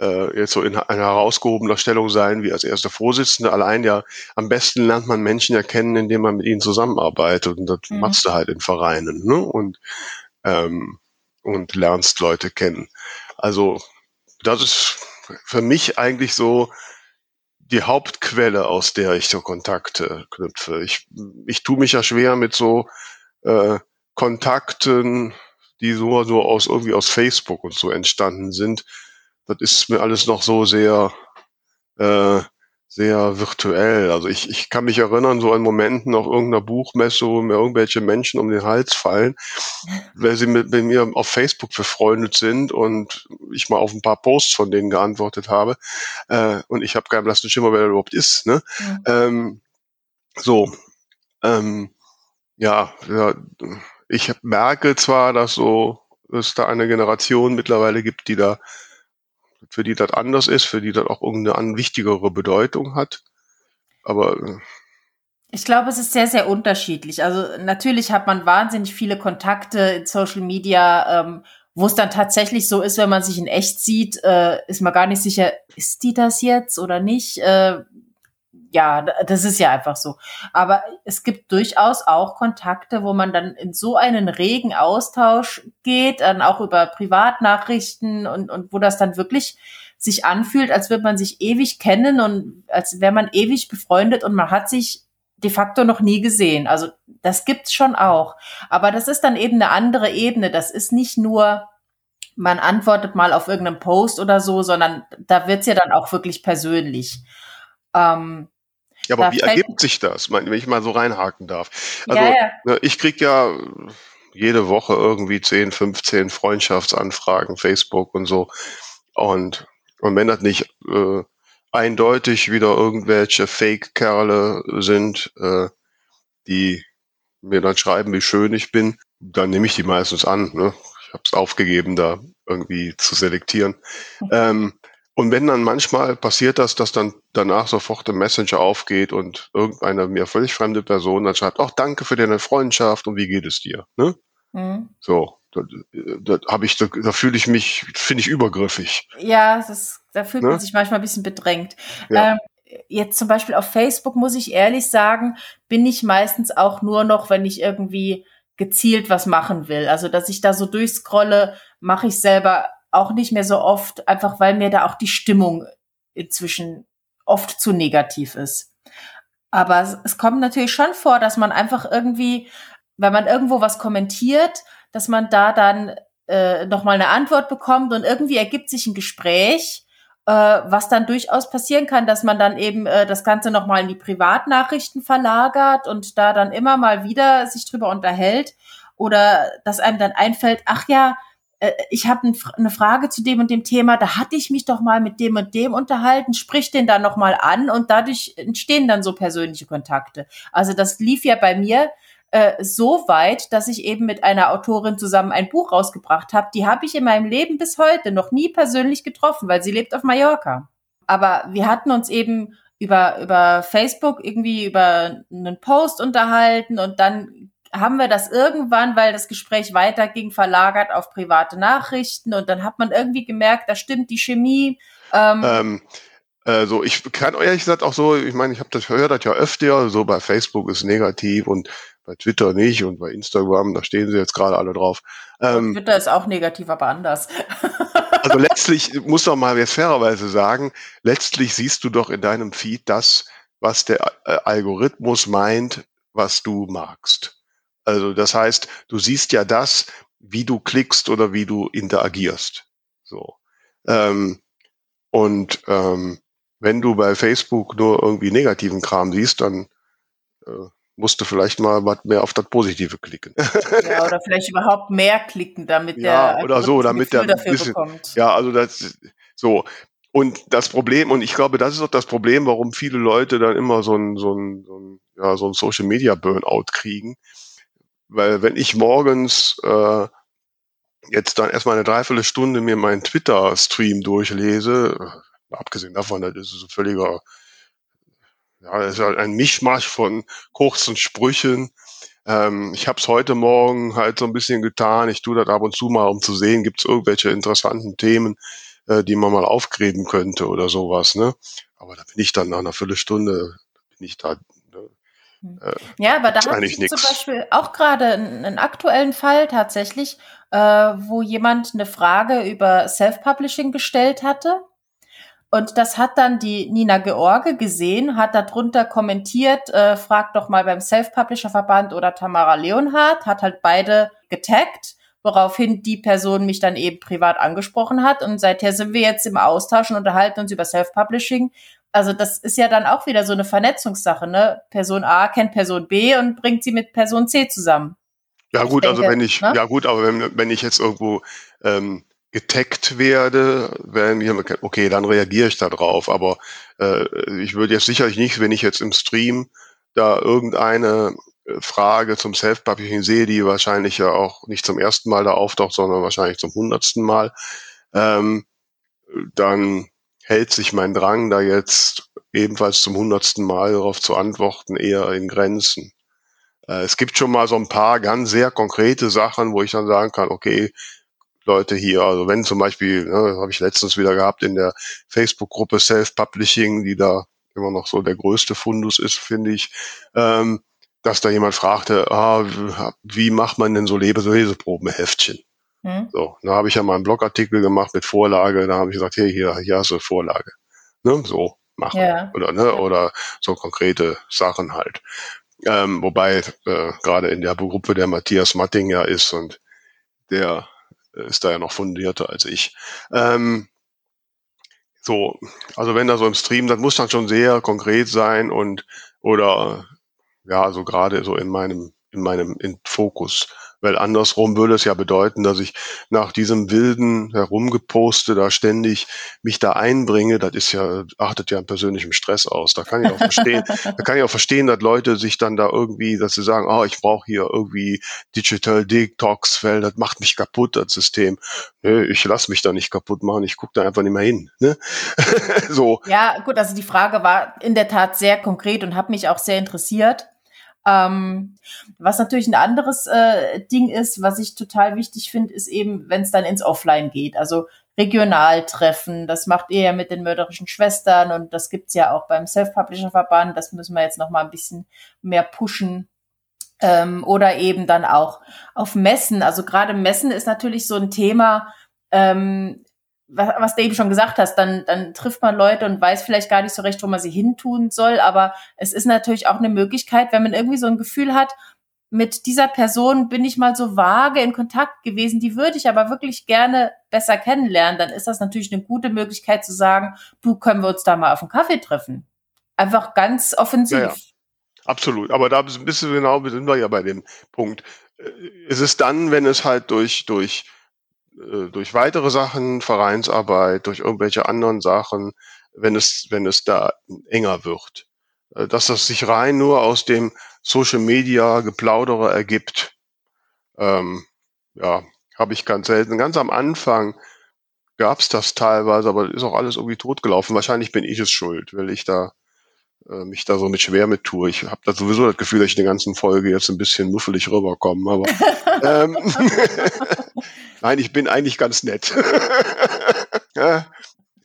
[0.01, 3.53] äh, jetzt so in einer herausgehobener Stellung sein wie als erster Vorsitzende.
[3.53, 7.59] Allein ja, am besten lernt man Menschen ja kennen, indem man mit ihnen zusammenarbeitet.
[7.59, 8.01] Und das mhm.
[8.01, 9.25] machst du halt in Vereinen.
[9.25, 9.37] Ne?
[9.37, 9.79] Und,
[10.45, 10.99] ähm,
[11.43, 12.89] und lernst Leute kennen.
[13.37, 13.81] Also
[14.43, 14.99] das ist
[15.45, 16.71] für mich eigentlich so
[17.59, 20.83] die Hauptquelle, aus der ich so Kontakte knüpfe.
[20.83, 21.09] Ich,
[21.47, 22.89] ich tue mich ja schwer mit so
[23.43, 23.79] äh,
[24.15, 25.35] Kontakten,
[25.81, 28.85] die so, so aus irgendwie aus Facebook und so entstanden sind.
[29.47, 31.13] Das ist mir alles noch so sehr,
[31.99, 32.41] äh,
[32.89, 34.11] sehr virtuell.
[34.11, 38.01] Also ich, ich kann mich erinnern, so an Momenten auf irgendeiner Buchmesse, wo mir irgendwelche
[38.01, 39.37] Menschen um den Hals fallen,
[40.15, 44.21] weil sie mit, mit mir auf Facebook befreundet sind und ich mal auf ein paar
[44.21, 45.77] Posts von denen geantwortet habe.
[46.29, 48.47] Äh, und ich habe keinen blassen Schimmer, wer der überhaupt ist.
[48.47, 48.63] Ne?
[48.79, 49.03] Mhm.
[49.07, 49.61] Ähm,
[50.37, 50.73] so,
[51.43, 51.91] ähm,
[52.57, 53.35] ja, ja,
[54.09, 56.01] ich merke zwar, dass so
[56.33, 58.59] es da eine Generation mittlerweile gibt, die da
[59.77, 63.23] für die das anders ist, für die das auch irgendeine wichtigere Bedeutung hat.
[64.05, 64.59] Aber äh,
[65.51, 67.23] ich glaube, es ist sehr, sehr unterschiedlich.
[67.23, 72.71] Also natürlich hat man wahnsinnig viele Kontakte in Social Media, ähm, wo es dann tatsächlich
[72.71, 76.03] so ist, wenn man sich in echt sieht, äh, ist man gar nicht sicher, ist
[76.03, 77.37] die das jetzt oder nicht?
[77.37, 77.81] Äh,
[78.77, 80.17] ja, das ist ja einfach so.
[80.53, 86.21] Aber es gibt durchaus auch Kontakte, wo man dann in so einen regen Austausch geht,
[86.21, 89.57] dann auch über Privatnachrichten und, und wo das dann wirklich
[89.97, 94.35] sich anfühlt, als würde man sich ewig kennen und als wäre man ewig befreundet und
[94.35, 95.05] man hat sich
[95.39, 96.67] de facto noch nie gesehen.
[96.67, 96.89] Also
[97.23, 98.37] das gibt's schon auch.
[98.69, 100.51] Aber das ist dann eben eine andere Ebene.
[100.51, 101.67] Das ist nicht nur,
[102.37, 106.43] man antwortet mal auf irgendeinem Post oder so, sondern da wird's ja dann auch wirklich
[106.43, 107.25] persönlich.
[107.95, 108.49] Ähm,
[109.09, 112.05] ja, aber wie ergibt sich das, wenn ich mal so reinhaken darf?
[112.09, 112.51] Also ja, ja.
[112.65, 113.57] Ne, ich krieg ja
[114.33, 118.49] jede Woche irgendwie 10, 15 Freundschaftsanfragen, Facebook und so.
[119.15, 119.67] Und,
[120.01, 121.23] und wenn das nicht äh,
[121.73, 125.69] eindeutig wieder irgendwelche Fake-Kerle sind, äh,
[126.47, 126.85] die
[127.41, 130.51] mir dann schreiben, wie schön ich bin, dann nehme ich die meistens an.
[130.53, 130.75] Ne?
[131.07, 133.77] Ich habe es aufgegeben, da irgendwie zu selektieren.
[134.21, 134.29] Mhm.
[134.33, 134.73] Ähm,
[135.19, 140.09] und wenn dann manchmal passiert das, dass dann danach sofort der Messenger aufgeht und irgendeine
[140.09, 143.61] mir völlig fremde Person dann schreibt, ach, danke für deine Freundschaft und wie geht es
[143.61, 143.87] dir?
[143.97, 144.15] Ne?
[144.53, 144.91] Mhm.
[145.01, 145.63] So, da,
[146.21, 149.09] da habe ich, da, da fühle ich mich, finde ich übergriffig.
[149.19, 150.51] Ja, das, da fühlt ne?
[150.51, 151.77] man sich manchmal ein bisschen bedrängt.
[152.11, 152.33] Ja.
[152.33, 152.39] Ähm,
[152.89, 157.31] jetzt zum Beispiel auf Facebook muss ich ehrlich sagen, bin ich meistens auch nur noch,
[157.31, 158.27] wenn ich irgendwie
[158.59, 159.89] gezielt was machen will.
[159.89, 162.67] Also, dass ich da so durchscrolle, mache ich selber
[162.97, 165.67] auch nicht mehr so oft, einfach weil mir da auch die Stimmung
[166.15, 166.87] inzwischen
[167.25, 168.73] oft zu negativ ist.
[169.51, 172.49] Aber es, es kommt natürlich schon vor, dass man einfach irgendwie,
[172.97, 175.95] wenn man irgendwo was kommentiert, dass man da dann
[176.29, 179.87] äh, nochmal eine Antwort bekommt und irgendwie ergibt sich ein Gespräch,
[180.27, 183.89] äh, was dann durchaus passieren kann, dass man dann eben äh, das Ganze nochmal in
[183.89, 188.55] die Privatnachrichten verlagert und da dann immer mal wieder sich drüber unterhält
[188.97, 191.17] oder dass einem dann einfällt, ach ja,
[191.91, 195.01] ich habe eine Frage zu dem und dem Thema, da hatte ich mich doch mal
[195.01, 199.15] mit dem und dem unterhalten, sprich den dann nochmal an und dadurch entstehen dann so
[199.15, 200.27] persönliche Kontakte.
[200.53, 201.91] Also das lief ja bei mir
[202.31, 206.49] äh, so weit, dass ich eben mit einer Autorin zusammen ein Buch rausgebracht habe.
[206.55, 209.95] Die habe ich in meinem Leben bis heute noch nie persönlich getroffen, weil sie lebt
[209.95, 210.69] auf Mallorca.
[211.07, 217.51] Aber wir hatten uns eben über, über Facebook irgendwie über einen Post unterhalten und dann
[217.81, 222.79] haben wir das irgendwann, weil das Gespräch weiterging, verlagert auf private Nachrichten und dann hat
[222.79, 224.79] man irgendwie gemerkt, da stimmt die Chemie.
[225.13, 225.83] Ähm, ähm,
[226.45, 229.33] also ich kann ehrlich gesagt auch so, ich meine, ich habe das höre das ja
[229.33, 231.69] öfter, so bei Facebook ist negativ und
[232.05, 235.01] bei Twitter nicht und bei Instagram, da stehen sie jetzt gerade alle drauf.
[235.41, 237.27] Ähm, Twitter ist auch negativ, aber anders.
[238.23, 240.73] also letztlich muss doch mal jetzt fairerweise sagen,
[241.03, 243.27] letztlich siehst du doch in deinem Feed das,
[243.59, 247.36] was der äh, Algorithmus meint, was du magst.
[247.87, 249.87] Also das heißt, du siehst ja das,
[250.19, 252.67] wie du klickst oder wie du interagierst.
[253.05, 253.37] So.
[253.87, 254.41] Ähm,
[255.11, 256.19] und ähm,
[256.59, 259.69] wenn du bei Facebook nur irgendwie negativen Kram siehst, dann
[260.47, 263.35] äh, musst du vielleicht mal was mehr auf das Positive klicken.
[263.89, 267.75] Ja, oder vielleicht überhaupt mehr klicken, damit ja, der oder so, damit der dafür bisschen,
[267.75, 268.15] bekommt.
[268.17, 268.99] Ja, also das
[269.35, 269.65] so.
[270.13, 273.55] Und das Problem, und ich glaube, das ist auch das Problem, warum viele Leute dann
[273.55, 277.17] immer so ein, so ein, so ein, ja, so ein Social Media Burnout kriegen,
[278.09, 280.07] weil wenn ich morgens äh,
[281.11, 285.13] jetzt dann erstmal eine Dreiviertelstunde mir meinen Twitter-Stream durchlese,
[285.51, 287.21] abgesehen davon, das ist so völliger,
[288.61, 291.71] ja, das ist halt ein Mischmasch von kurzen Sprüchen.
[292.27, 295.09] Ähm, ich habe es heute Morgen halt so ein bisschen getan.
[295.09, 298.37] Ich tue das ab und zu mal, um zu sehen, gibt es irgendwelche interessanten Themen,
[298.89, 301.15] äh, die man mal aufgräben könnte oder sowas.
[301.15, 301.35] Ne?
[301.77, 303.57] Aber da bin ich dann nach einer Viertelstunde,
[303.99, 304.37] bin ich da äh,
[305.99, 310.19] ja, aber da hatte ich zum Beispiel auch gerade einen, einen, aktuellen Fall tatsächlich,
[310.51, 314.63] äh, wo jemand eine Frage über Self-Publishing gestellt hatte
[315.51, 320.65] und das hat dann die Nina George gesehen, hat darunter kommentiert, äh, fragt doch mal
[320.65, 326.99] beim Self-Publisher-Verband oder Tamara Leonhardt, hat halt beide getaggt, woraufhin die Person mich dann eben
[326.99, 328.23] privat angesprochen hat.
[328.23, 331.53] Und seither sind wir jetzt im Austausch und unterhalten uns über Self-Publishing.
[331.93, 334.61] Also das ist ja dann auch wieder so eine Vernetzungssache, ne?
[334.71, 337.97] Person A kennt Person B und bringt sie mit Person C zusammen.
[338.53, 339.53] Ja gut, also denke, also wenn ich, ne?
[339.55, 341.23] ja gut, aber wenn, wenn ich jetzt irgendwo
[341.63, 346.09] ähm, getaggt werde, werden mir, okay, dann reagiere ich da drauf.
[346.09, 346.39] Aber
[346.79, 347.07] äh,
[347.41, 349.49] ich würde jetzt sicherlich nicht, wenn ich jetzt im Stream
[349.95, 351.17] da irgendeine
[351.47, 355.73] äh, Frage zum Self-Publishing sehe, die wahrscheinlich ja auch nicht zum ersten Mal da auftaucht,
[355.73, 357.33] sondern wahrscheinlich zum hundertsten Mal,
[357.95, 358.45] ähm,
[359.35, 359.89] dann
[360.27, 365.29] hält sich mein Drang, da jetzt ebenfalls zum hundertsten Mal darauf zu antworten, eher in
[365.29, 365.93] Grenzen.
[366.67, 369.87] Äh, es gibt schon mal so ein paar ganz sehr konkrete Sachen, wo ich dann
[369.87, 370.73] sagen kann, okay,
[371.45, 372.03] Leute hier.
[372.03, 374.75] Also wenn zum Beispiel, ne, habe ich letztens wieder gehabt in der
[375.09, 379.73] Facebook-Gruppe Self-Publishing, die da immer noch so der größte Fundus ist, finde ich,
[380.17, 380.61] ähm,
[381.03, 382.45] dass da jemand fragte, ah,
[383.05, 385.39] wie macht man denn so Leseprobenheftchen?
[385.87, 386.09] Hm.
[386.11, 389.17] So, da habe ich ja mal einen Blogartikel gemacht mit Vorlage, da habe ich gesagt,
[389.17, 390.51] hey, hier, hier hast du Vorlage.
[391.05, 392.01] Ne, so machen.
[392.01, 392.33] Ja.
[392.35, 395.01] Oder, ne, oder so konkrete Sachen halt.
[395.65, 399.61] Ähm, wobei äh, gerade in der Gruppe der Matthias Matting ja ist und
[400.29, 400.67] der
[401.13, 402.77] ist da ja noch fundierter als ich.
[403.13, 403.69] Ähm,
[405.01, 405.39] so,
[405.77, 408.85] also wenn da so im Stream, das muss dann schon sehr konkret sein und
[409.21, 409.87] oder
[410.43, 413.47] ja, so gerade so in meinem in meinem in Fokus
[413.81, 415.75] weil andersrum würde es ja bedeuten, dass ich
[416.11, 419.07] nach diesem wilden Herumgeposte da ständig
[419.43, 420.39] mich da einbringe.
[420.39, 422.75] Das ist ja, achtet ja an persönlichem Stress aus.
[422.75, 425.69] Da kann ich auch verstehen, da kann ich auch verstehen, dass Leute sich dann da
[425.71, 428.01] irgendwie, dass sie sagen, oh, ich brauche hier irgendwie
[428.35, 431.39] Digital Detox, weil das macht mich kaputt, das System.
[431.83, 434.51] Nö, ich lasse mich da nicht kaputt machen, ich gucke da einfach nicht mehr hin.
[434.61, 434.77] Ne?
[435.69, 436.01] so.
[436.07, 439.39] Ja, gut, also die Frage war in der Tat sehr konkret und hat mich auch
[439.39, 440.29] sehr interessiert.
[440.87, 441.57] Ähm,
[441.99, 446.23] was natürlich ein anderes äh, Ding ist, was ich total wichtig finde, ist eben, wenn
[446.23, 447.37] es dann ins Offline geht.
[447.37, 447.67] Also
[447.99, 452.47] Regionaltreffen, das macht ihr ja mit den mörderischen Schwestern und das gibt's ja auch beim
[452.47, 453.57] Self-Publisher-Verband.
[453.57, 454.87] Das müssen wir jetzt noch mal ein bisschen
[455.23, 456.09] mehr pushen.
[456.79, 458.43] Ähm, oder eben dann auch
[458.75, 459.43] auf Messen.
[459.43, 461.73] Also gerade Messen ist natürlich so ein Thema,
[462.11, 462.85] ähm,
[463.29, 466.51] was, was du eben schon gesagt hast, dann, dann trifft man Leute und weiß vielleicht
[466.51, 468.21] gar nicht so recht, wo man sie hintun soll.
[468.21, 471.55] Aber es ist natürlich auch eine Möglichkeit, wenn man irgendwie so ein Gefühl hat,
[472.11, 476.09] mit dieser Person bin ich mal so vage in Kontakt gewesen, die würde ich aber
[476.09, 480.83] wirklich gerne besser kennenlernen, dann ist das natürlich eine gute Möglichkeit zu sagen, du können
[480.83, 482.25] wir uns da mal auf einen Kaffee treffen.
[482.77, 483.99] Einfach ganz offensiv.
[483.99, 484.15] Ja, ja.
[484.85, 485.33] Absolut.
[485.33, 487.83] Aber da bist du genau, sind wir ja bei dem Punkt.
[488.19, 488.31] Äh,
[488.69, 490.65] es ist dann, wenn es halt durch, durch
[491.41, 495.33] äh, durch weitere Sachen, Vereinsarbeit, durch irgendwelche anderen Sachen,
[495.75, 496.93] wenn es, wenn es da
[497.29, 498.07] enger wird.
[498.55, 500.33] Äh, dass das sich rein nur aus dem
[500.63, 502.97] Social Media Geplaudere ergibt,
[503.79, 504.25] ähm,
[504.75, 505.05] ja,
[505.39, 506.19] habe ich ganz selten.
[506.19, 507.15] Ganz am Anfang
[507.99, 510.55] gab es das teilweise, aber ist auch alles irgendwie totgelaufen.
[510.55, 512.33] Wahrscheinlich bin ich es schuld, weil ich da
[513.11, 514.51] äh, mich da so mit schwer mit tue.
[514.51, 517.11] Ich habe da sowieso das Gefühl, dass ich in der ganzen Folge jetzt ein bisschen
[517.11, 518.25] muffelig rüberkomme, aber
[519.05, 519.17] ähm,
[520.81, 522.15] nein, ich bin eigentlich ganz nett.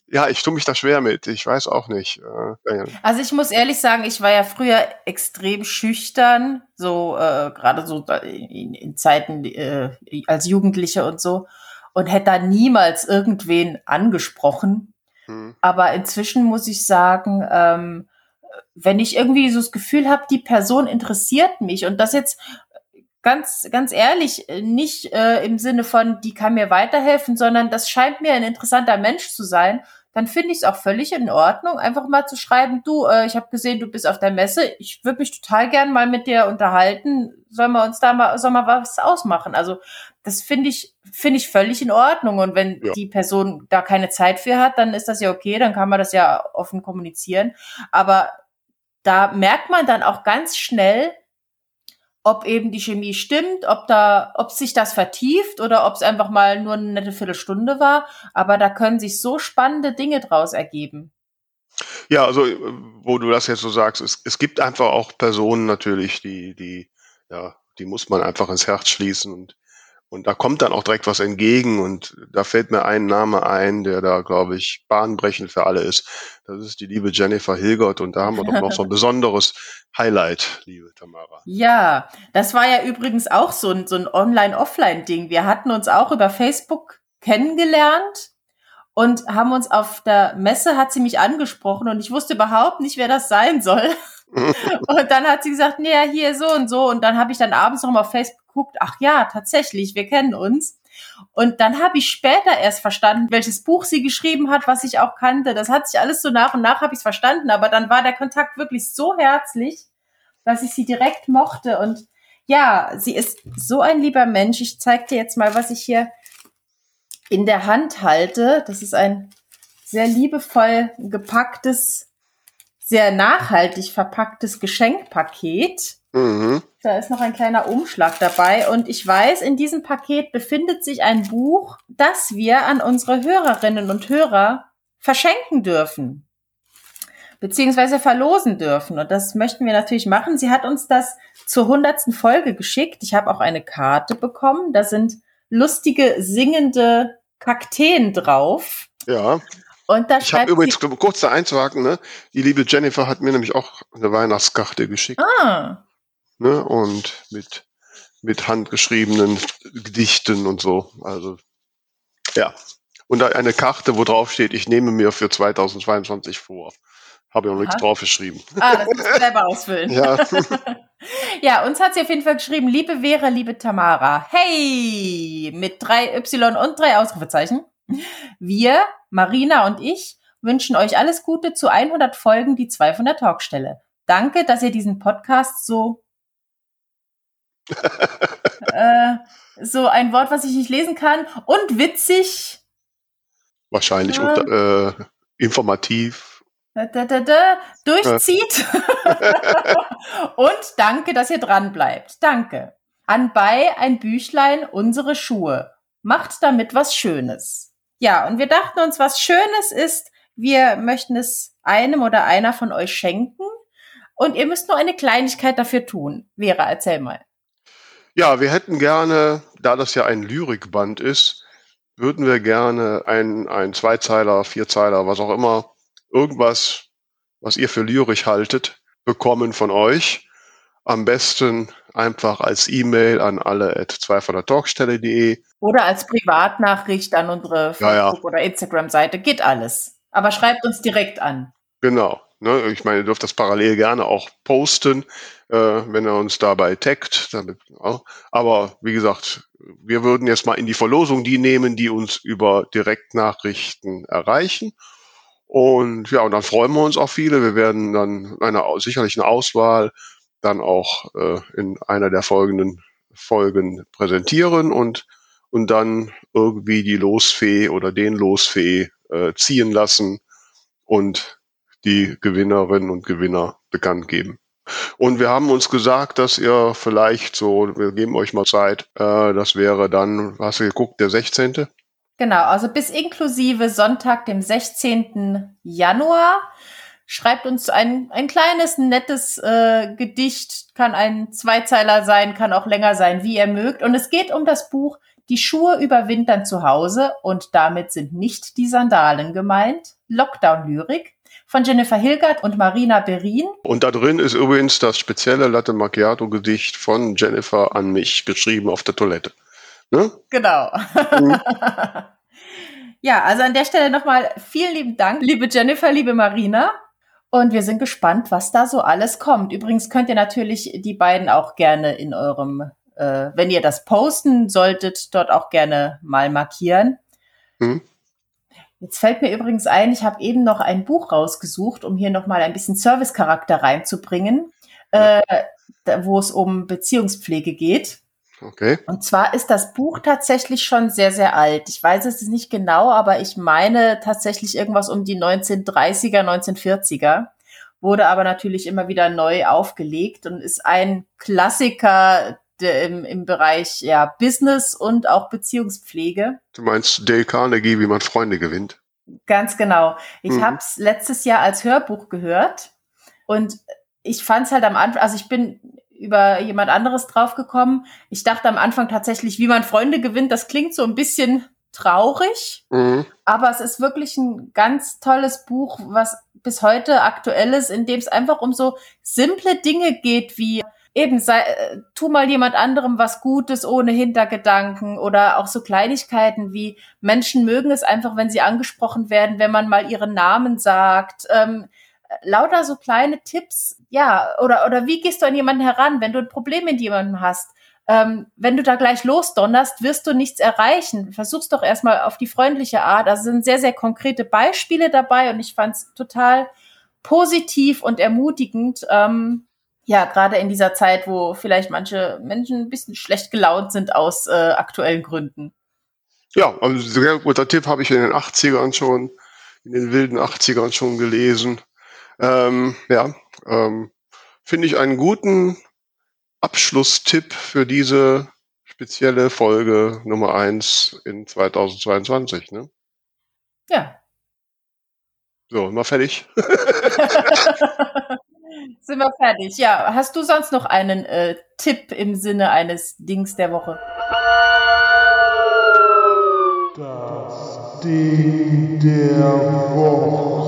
[0.08, 1.28] ja, ich tue mich da schwer mit.
[1.28, 2.22] Ich weiß auch nicht.
[2.66, 7.88] Äh, also ich muss ehrlich sagen, ich war ja früher extrem schüchtern, so äh, gerade
[7.88, 9.92] so in, in Zeiten äh,
[10.28, 11.48] als Jugendliche und so
[11.94, 14.94] und hätte da niemals irgendwen angesprochen.
[15.26, 15.56] Hm.
[15.62, 18.08] Aber inzwischen muss ich sagen, ähm,
[18.76, 22.40] wenn ich irgendwie so das Gefühl habe, die Person interessiert mich und das jetzt
[23.22, 28.22] ganz, ganz ehrlich, nicht äh, im Sinne von, die kann mir weiterhelfen, sondern das scheint
[28.22, 29.82] mir ein interessanter Mensch zu sein,
[30.14, 33.36] dann finde ich es auch völlig in Ordnung, einfach mal zu schreiben, du, äh, ich
[33.36, 36.48] habe gesehen, du bist auf der Messe, ich würde mich total gern mal mit dir
[36.48, 39.56] unterhalten, sollen wir uns da mal, soll mal was ausmachen?
[39.56, 39.78] Also
[40.24, 42.40] das finde ich, finde ich völlig in Ordnung.
[42.40, 42.94] Und wenn ja.
[42.94, 46.00] die Person da keine Zeit für hat, dann ist das ja okay, dann kann man
[46.00, 47.54] das ja offen kommunizieren.
[47.92, 48.30] Aber
[49.04, 51.12] da merkt man dann auch ganz schnell,
[52.24, 56.30] ob eben die Chemie stimmt, ob da, ob sich das vertieft oder ob es einfach
[56.30, 58.08] mal nur eine nette Viertelstunde war.
[58.34, 61.12] Aber da können sich so spannende Dinge draus ergeben.
[62.10, 62.46] Ja, also
[63.04, 66.92] wo du das jetzt so sagst, es, es gibt einfach auch Personen natürlich, die, die,
[67.30, 69.56] ja, die muss man einfach ins Herz schließen und
[70.12, 73.86] und da kommt dann auch direkt was entgegen und da fällt mir ein Name ein,
[73.86, 76.06] der da, glaube ich, bahnbrechend für alle ist.
[76.46, 79.54] Das ist die liebe Jennifer Hilgert und da haben wir doch noch so ein besonderes
[79.98, 81.42] Highlight, liebe Tamara.
[81.46, 85.30] Ja, das war ja übrigens auch so ein, so ein Online-Offline-Ding.
[85.30, 88.32] Wir hatten uns auch über Facebook kennengelernt
[88.94, 92.98] und haben uns auf der Messe hat sie mich angesprochen und ich wusste überhaupt nicht,
[92.98, 93.90] wer das sein soll.
[94.34, 96.90] Und dann hat sie gesagt, nee, hier so und so.
[96.90, 100.08] Und dann habe ich dann abends noch mal auf Facebook geguckt, ach ja, tatsächlich, wir
[100.08, 100.80] kennen uns.
[101.34, 105.16] Und dann habe ich später erst verstanden, welches Buch sie geschrieben hat, was ich auch
[105.16, 105.54] kannte.
[105.54, 108.04] Das hat sich alles so nach und nach habe ich es verstanden, aber dann war
[108.04, 109.86] der Kontakt wirklich so herzlich,
[110.44, 111.80] dass ich sie direkt mochte.
[111.80, 112.08] Und
[112.46, 114.60] ja, sie ist so ein lieber Mensch.
[114.62, 116.12] Ich zeige dir jetzt mal, was ich hier
[117.30, 118.64] in der Hand halte.
[118.68, 119.30] Das ist ein
[119.86, 122.11] sehr liebevoll gepacktes
[122.92, 125.96] sehr nachhaltig verpacktes Geschenkpaket.
[126.12, 126.62] Mhm.
[126.84, 131.02] Da ist noch ein kleiner Umschlag dabei und ich weiß, in diesem Paket befindet sich
[131.02, 134.66] ein Buch, das wir an unsere Hörerinnen und Hörer
[135.00, 136.28] verschenken dürfen
[137.40, 139.00] beziehungsweise verlosen dürfen.
[139.00, 140.38] Und das möchten wir natürlich machen.
[140.38, 141.18] Sie hat uns das
[141.48, 143.02] zur hundertsten Folge geschickt.
[143.02, 144.74] Ich habe auch eine Karte bekommen.
[144.74, 145.14] Da sind
[145.50, 148.90] lustige singende Kakteen drauf.
[149.08, 149.40] Ja.
[149.88, 152.00] Und da ich habe übrigens kurz da einzuhaken, ne?
[152.34, 155.22] Die liebe Jennifer hat mir nämlich auch eine Weihnachtskarte geschickt.
[155.22, 155.84] Ah.
[156.38, 156.64] Ne?
[156.64, 157.66] Und mit,
[158.22, 159.38] mit handgeschriebenen
[159.74, 160.92] Gedichten und so.
[161.04, 161.38] Also,
[162.36, 162.54] ja.
[163.08, 166.72] Und eine Karte, wo drauf steht, ich nehme mir für 2022 vor.
[167.34, 168.42] Habe ich noch nichts drauf geschrieben.
[168.60, 169.90] Ah, das musst du selber ausfüllen.
[169.90, 170.18] Ja.
[171.42, 174.28] ja, uns hat sie auf jeden Fall geschrieben, liebe Vera, liebe Tamara.
[174.30, 175.52] Hey!
[175.54, 177.66] Mit drei Y und drei Ausrufezeichen.
[178.40, 178.80] Wir,
[179.10, 183.82] Marina und ich, wünschen euch alles Gute zu 100 Folgen die zwei von der Talkstelle.
[184.06, 186.04] Danke, dass ihr diesen Podcast so
[188.74, 189.16] äh,
[189.62, 192.60] so ein Wort, was ich nicht lesen kann und witzig.
[193.70, 195.06] Wahrscheinlich äh, unter, äh,
[195.38, 196.44] informativ.
[196.74, 198.66] Da, da, da, durchzieht.
[200.36, 202.24] und danke, dass ihr dran bleibt.
[202.24, 202.76] Danke.
[203.06, 205.74] Anbei ein Büchlein, unsere Schuhe.
[206.02, 207.71] Macht damit was Schönes.
[208.02, 212.72] Ja, und wir dachten uns, was Schönes ist, wir möchten es einem oder einer von
[212.72, 213.44] euch schenken.
[214.16, 216.28] Und ihr müsst nur eine Kleinigkeit dafür tun.
[216.36, 217.24] Vera, erzähl mal.
[218.16, 221.46] Ja, wir hätten gerne, da das ja ein Lyrikband ist,
[221.96, 225.76] würden wir gerne ein, ein Zweizeiler, Vierzeiler, was auch immer,
[226.12, 226.88] irgendwas,
[227.40, 230.28] was ihr für lyrisch haltet, bekommen von euch.
[230.84, 237.82] Am besten einfach als E-Mail an alle at talkstelle.de oder als Privatnachricht an unsere Facebook-
[237.82, 238.22] ja, ja.
[238.24, 239.20] oder Instagram-Seite.
[239.20, 240.00] Geht alles.
[240.12, 241.54] Aber schreibt uns direkt an.
[241.82, 242.22] Genau.
[242.40, 245.06] Ne, ich meine, ihr dürft das parallel gerne auch posten,
[245.50, 247.32] äh, wenn er uns dabei taggt.
[247.34, 248.02] Damit, ja.
[248.32, 249.48] Aber wie gesagt,
[249.84, 254.72] wir würden jetzt mal in die Verlosung die nehmen, die uns über Direktnachrichten erreichen.
[255.46, 257.44] Und ja, und dann freuen wir uns auch viele.
[257.44, 259.92] Wir werden dann eine sicherlich eine Auswahl
[260.42, 262.82] dann auch äh, in einer der folgenden
[263.14, 265.06] Folgen präsentieren und
[265.52, 270.20] und dann irgendwie die Losfee oder den Losfee äh, ziehen lassen
[270.86, 271.40] und
[271.86, 274.40] die Gewinnerinnen und Gewinner bekannt geben.
[274.98, 279.34] Und wir haben uns gesagt, dass ihr vielleicht so, wir geben euch mal Zeit, äh,
[279.34, 281.68] das wäre dann, hast du geguckt, der 16.
[282.18, 285.58] Genau, also bis inklusive Sonntag, dem 16.
[285.64, 286.40] Januar.
[287.14, 292.96] Schreibt uns ein, ein kleines, nettes äh, Gedicht, kann ein Zweizeiler sein, kann auch länger
[292.96, 293.84] sein, wie ihr mögt.
[293.84, 294.98] Und es geht um das Buch
[295.28, 299.90] die Schuhe überwintern zu Hause und damit sind nicht die Sandalen gemeint.
[300.08, 301.12] Lockdown-Lyrik
[301.48, 303.50] von Jennifer Hilgert und Marina Berin.
[303.64, 308.84] Und da drin ist übrigens das spezielle Latte Macchiato-Gedicht von Jennifer an mich geschrieben auf
[308.84, 309.34] der Toilette.
[309.90, 310.14] Ne?
[310.30, 310.72] Genau.
[311.20, 311.42] Mhm.
[313.02, 316.72] ja, also an der Stelle nochmal vielen lieben Dank, liebe Jennifer, liebe Marina.
[317.32, 319.52] Und wir sind gespannt, was da so alles kommt.
[319.54, 322.72] Übrigens könnt ihr natürlich die beiden auch gerne in eurem
[323.02, 327.00] äh, wenn ihr das posten solltet, dort auch gerne mal markieren.
[327.60, 327.82] Mhm.
[328.80, 332.42] Jetzt fällt mir übrigens ein, ich habe eben noch ein Buch rausgesucht, um hier nochmal
[332.42, 334.52] ein bisschen Servicecharakter reinzubringen,
[334.92, 335.22] äh,
[336.04, 338.02] wo es um Beziehungspflege geht.
[338.42, 338.80] Okay.
[338.88, 341.70] Und zwar ist das Buch tatsächlich schon sehr, sehr alt.
[341.70, 347.28] Ich weiß es nicht genau, aber ich meine tatsächlich irgendwas um die 1930er, 1940er.
[347.80, 354.14] wurde aber natürlich immer wieder neu aufgelegt und ist ein Klassiker im, im Bereich ja,
[354.20, 356.40] Business und auch Beziehungspflege.
[356.54, 358.80] Du meinst Dale Carnegie, wie man Freunde gewinnt?
[359.26, 359.98] Ganz genau.
[360.22, 360.46] Ich mhm.
[360.46, 362.72] habe es letztes Jahr als Hörbuch gehört
[363.26, 363.58] und
[364.04, 365.60] ich fand es halt am Anfang, also ich bin
[366.02, 367.86] über jemand anderes draufgekommen.
[368.10, 372.66] Ich dachte am Anfang tatsächlich, wie man Freunde gewinnt, das klingt so ein bisschen traurig,
[372.70, 373.06] mhm.
[373.24, 378.00] aber es ist wirklich ein ganz tolles Buch, was bis heute aktuell ist, in dem
[378.00, 382.98] es einfach um so simple Dinge geht, wie eben sei, äh, tu mal jemand anderem
[382.98, 388.42] was Gutes ohne Hintergedanken oder auch so Kleinigkeiten wie Menschen mögen es einfach, wenn sie
[388.42, 391.28] angesprochen werden, wenn man mal ihren Namen sagt.
[391.30, 391.68] Ähm,
[392.24, 396.20] lauter so kleine Tipps, ja, oder, oder wie gehst du an jemanden heran, wenn du
[396.20, 397.50] ein Problem mit jemandem hast?
[397.88, 401.14] Ähm, wenn du da gleich losdonnerst, wirst du nichts erreichen.
[401.14, 403.08] Versuch's doch erstmal auf die freundliche Art.
[403.08, 406.48] Also sind sehr, sehr konkrete Beispiele dabei und ich fand es total
[407.04, 408.86] positiv und ermutigend.
[408.90, 409.48] Ähm,
[409.86, 414.28] ja, gerade in dieser Zeit, wo vielleicht manche Menschen ein bisschen schlecht gelaunt sind aus
[414.28, 415.52] äh, aktuellen Gründen.
[416.36, 419.12] Ja, also sehr guter Tipp habe ich in den 80ern schon,
[419.66, 421.60] in den wilden 80ern schon gelesen.
[422.22, 423.14] Ähm, ja,
[423.48, 423.92] ähm,
[424.44, 425.58] finde ich einen guten
[426.40, 428.28] Abschlusstipp für diese
[428.64, 432.52] spezielle Folge Nummer eins in 2022.
[432.52, 432.70] Ne?
[433.70, 433.96] Ja.
[435.50, 436.26] So, mal fertig.
[438.82, 439.58] Sind wir fertig.
[439.58, 443.80] Ja, hast du sonst noch einen äh, Tipp im Sinne eines Dings der Woche?
[446.76, 450.41] Das Ding der Woche.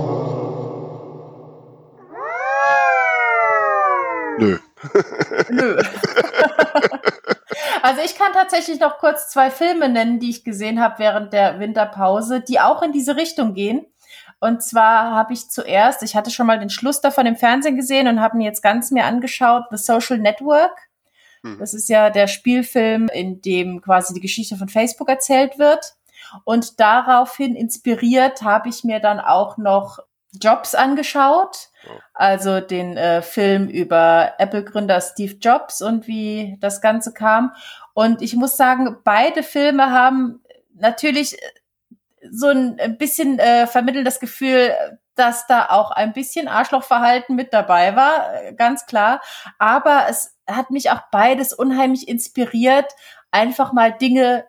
[5.49, 5.77] Nö.
[7.81, 11.59] Also ich kann tatsächlich noch kurz zwei Filme nennen, die ich gesehen habe während der
[11.59, 13.86] Winterpause, die auch in diese Richtung gehen.
[14.39, 18.07] Und zwar habe ich zuerst, ich hatte schon mal den Schluss davon im Fernsehen gesehen
[18.07, 20.77] und habe mir jetzt ganz mir angeschaut, The Social Network.
[21.43, 21.59] Hm.
[21.59, 25.95] Das ist ja der Spielfilm, in dem quasi die Geschichte von Facebook erzählt wird.
[26.45, 29.99] Und daraufhin inspiriert habe ich mir dann auch noch
[30.31, 31.69] Jobs angeschaut.
[32.13, 37.53] Also den äh, Film über Apple-Gründer Steve Jobs und wie das Ganze kam.
[37.93, 40.41] Und ich muss sagen, beide Filme haben
[40.75, 41.38] natürlich
[42.31, 44.73] so ein bisschen äh, vermittelt das Gefühl,
[45.15, 49.21] dass da auch ein bisschen Arschlochverhalten mit dabei war, äh, ganz klar.
[49.59, 52.93] Aber es hat mich auch beides unheimlich inspiriert,
[53.31, 54.45] einfach mal Dinge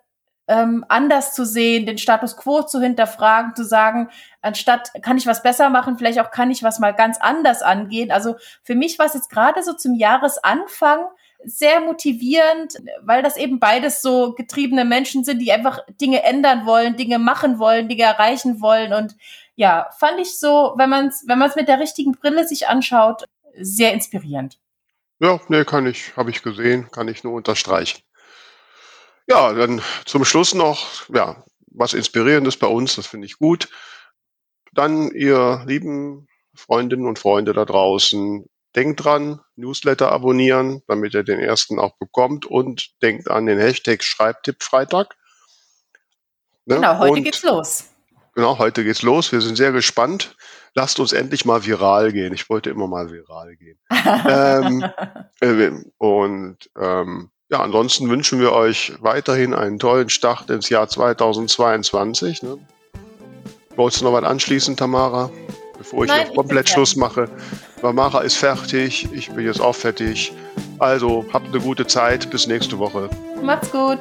[0.47, 4.11] ähm, anders zu sehen, den Status quo zu hinterfragen, zu sagen,
[4.43, 8.11] anstatt kann ich was besser machen, vielleicht auch kann ich was mal ganz anders angehen.
[8.11, 11.07] Also für mich war es jetzt gerade so zum Jahresanfang
[11.47, 16.97] sehr motivierend, weil das eben beides so getriebene Menschen sind, die einfach Dinge ändern wollen,
[16.97, 18.93] Dinge machen wollen, Dinge erreichen wollen.
[18.93, 19.17] Und
[19.55, 23.25] ja, fand ich so, wenn man es wenn man's mit der richtigen Brille sich anschaut,
[23.59, 24.59] sehr inspirierend.
[25.21, 28.03] Ja, nee, kann ich, habe ich gesehen, kann ich nur unterstreichen.
[29.27, 33.69] Ja, dann zum Schluss noch, ja, was Inspirierendes bei uns, das finde ich gut.
[34.73, 38.45] Dann, ihr lieben Freundinnen und Freunde da draußen,
[38.77, 44.03] Denkt dran, Newsletter abonnieren, damit ihr den ersten auch bekommt und denkt an den Hashtag
[44.03, 45.15] Schreibtipp-Freitag.
[46.65, 46.77] Ne?
[46.77, 47.85] Genau, heute und, geht's los.
[48.35, 49.31] Genau, heute geht's los.
[49.31, 50.37] Wir sind sehr gespannt.
[50.75, 52.35] Lasst uns endlich mal viral gehen.
[52.35, 53.79] Ich wollte immer mal viral gehen.
[53.91, 54.85] ähm,
[55.41, 62.43] äh, und ähm, ja, ansonsten wünschen wir euch weiterhin einen tollen Start ins Jahr 2022.
[62.43, 62.59] Ne?
[63.77, 65.31] Wolltest du noch was anschließen, Tamara?
[65.79, 67.29] Bevor ich Nein, jetzt komplett Schluss mache.
[67.81, 70.33] Mara ist fertig, ich bin jetzt auch fertig.
[70.81, 73.09] Also habt eine gute Zeit, bis nächste Woche.
[73.41, 74.01] Macht's gut.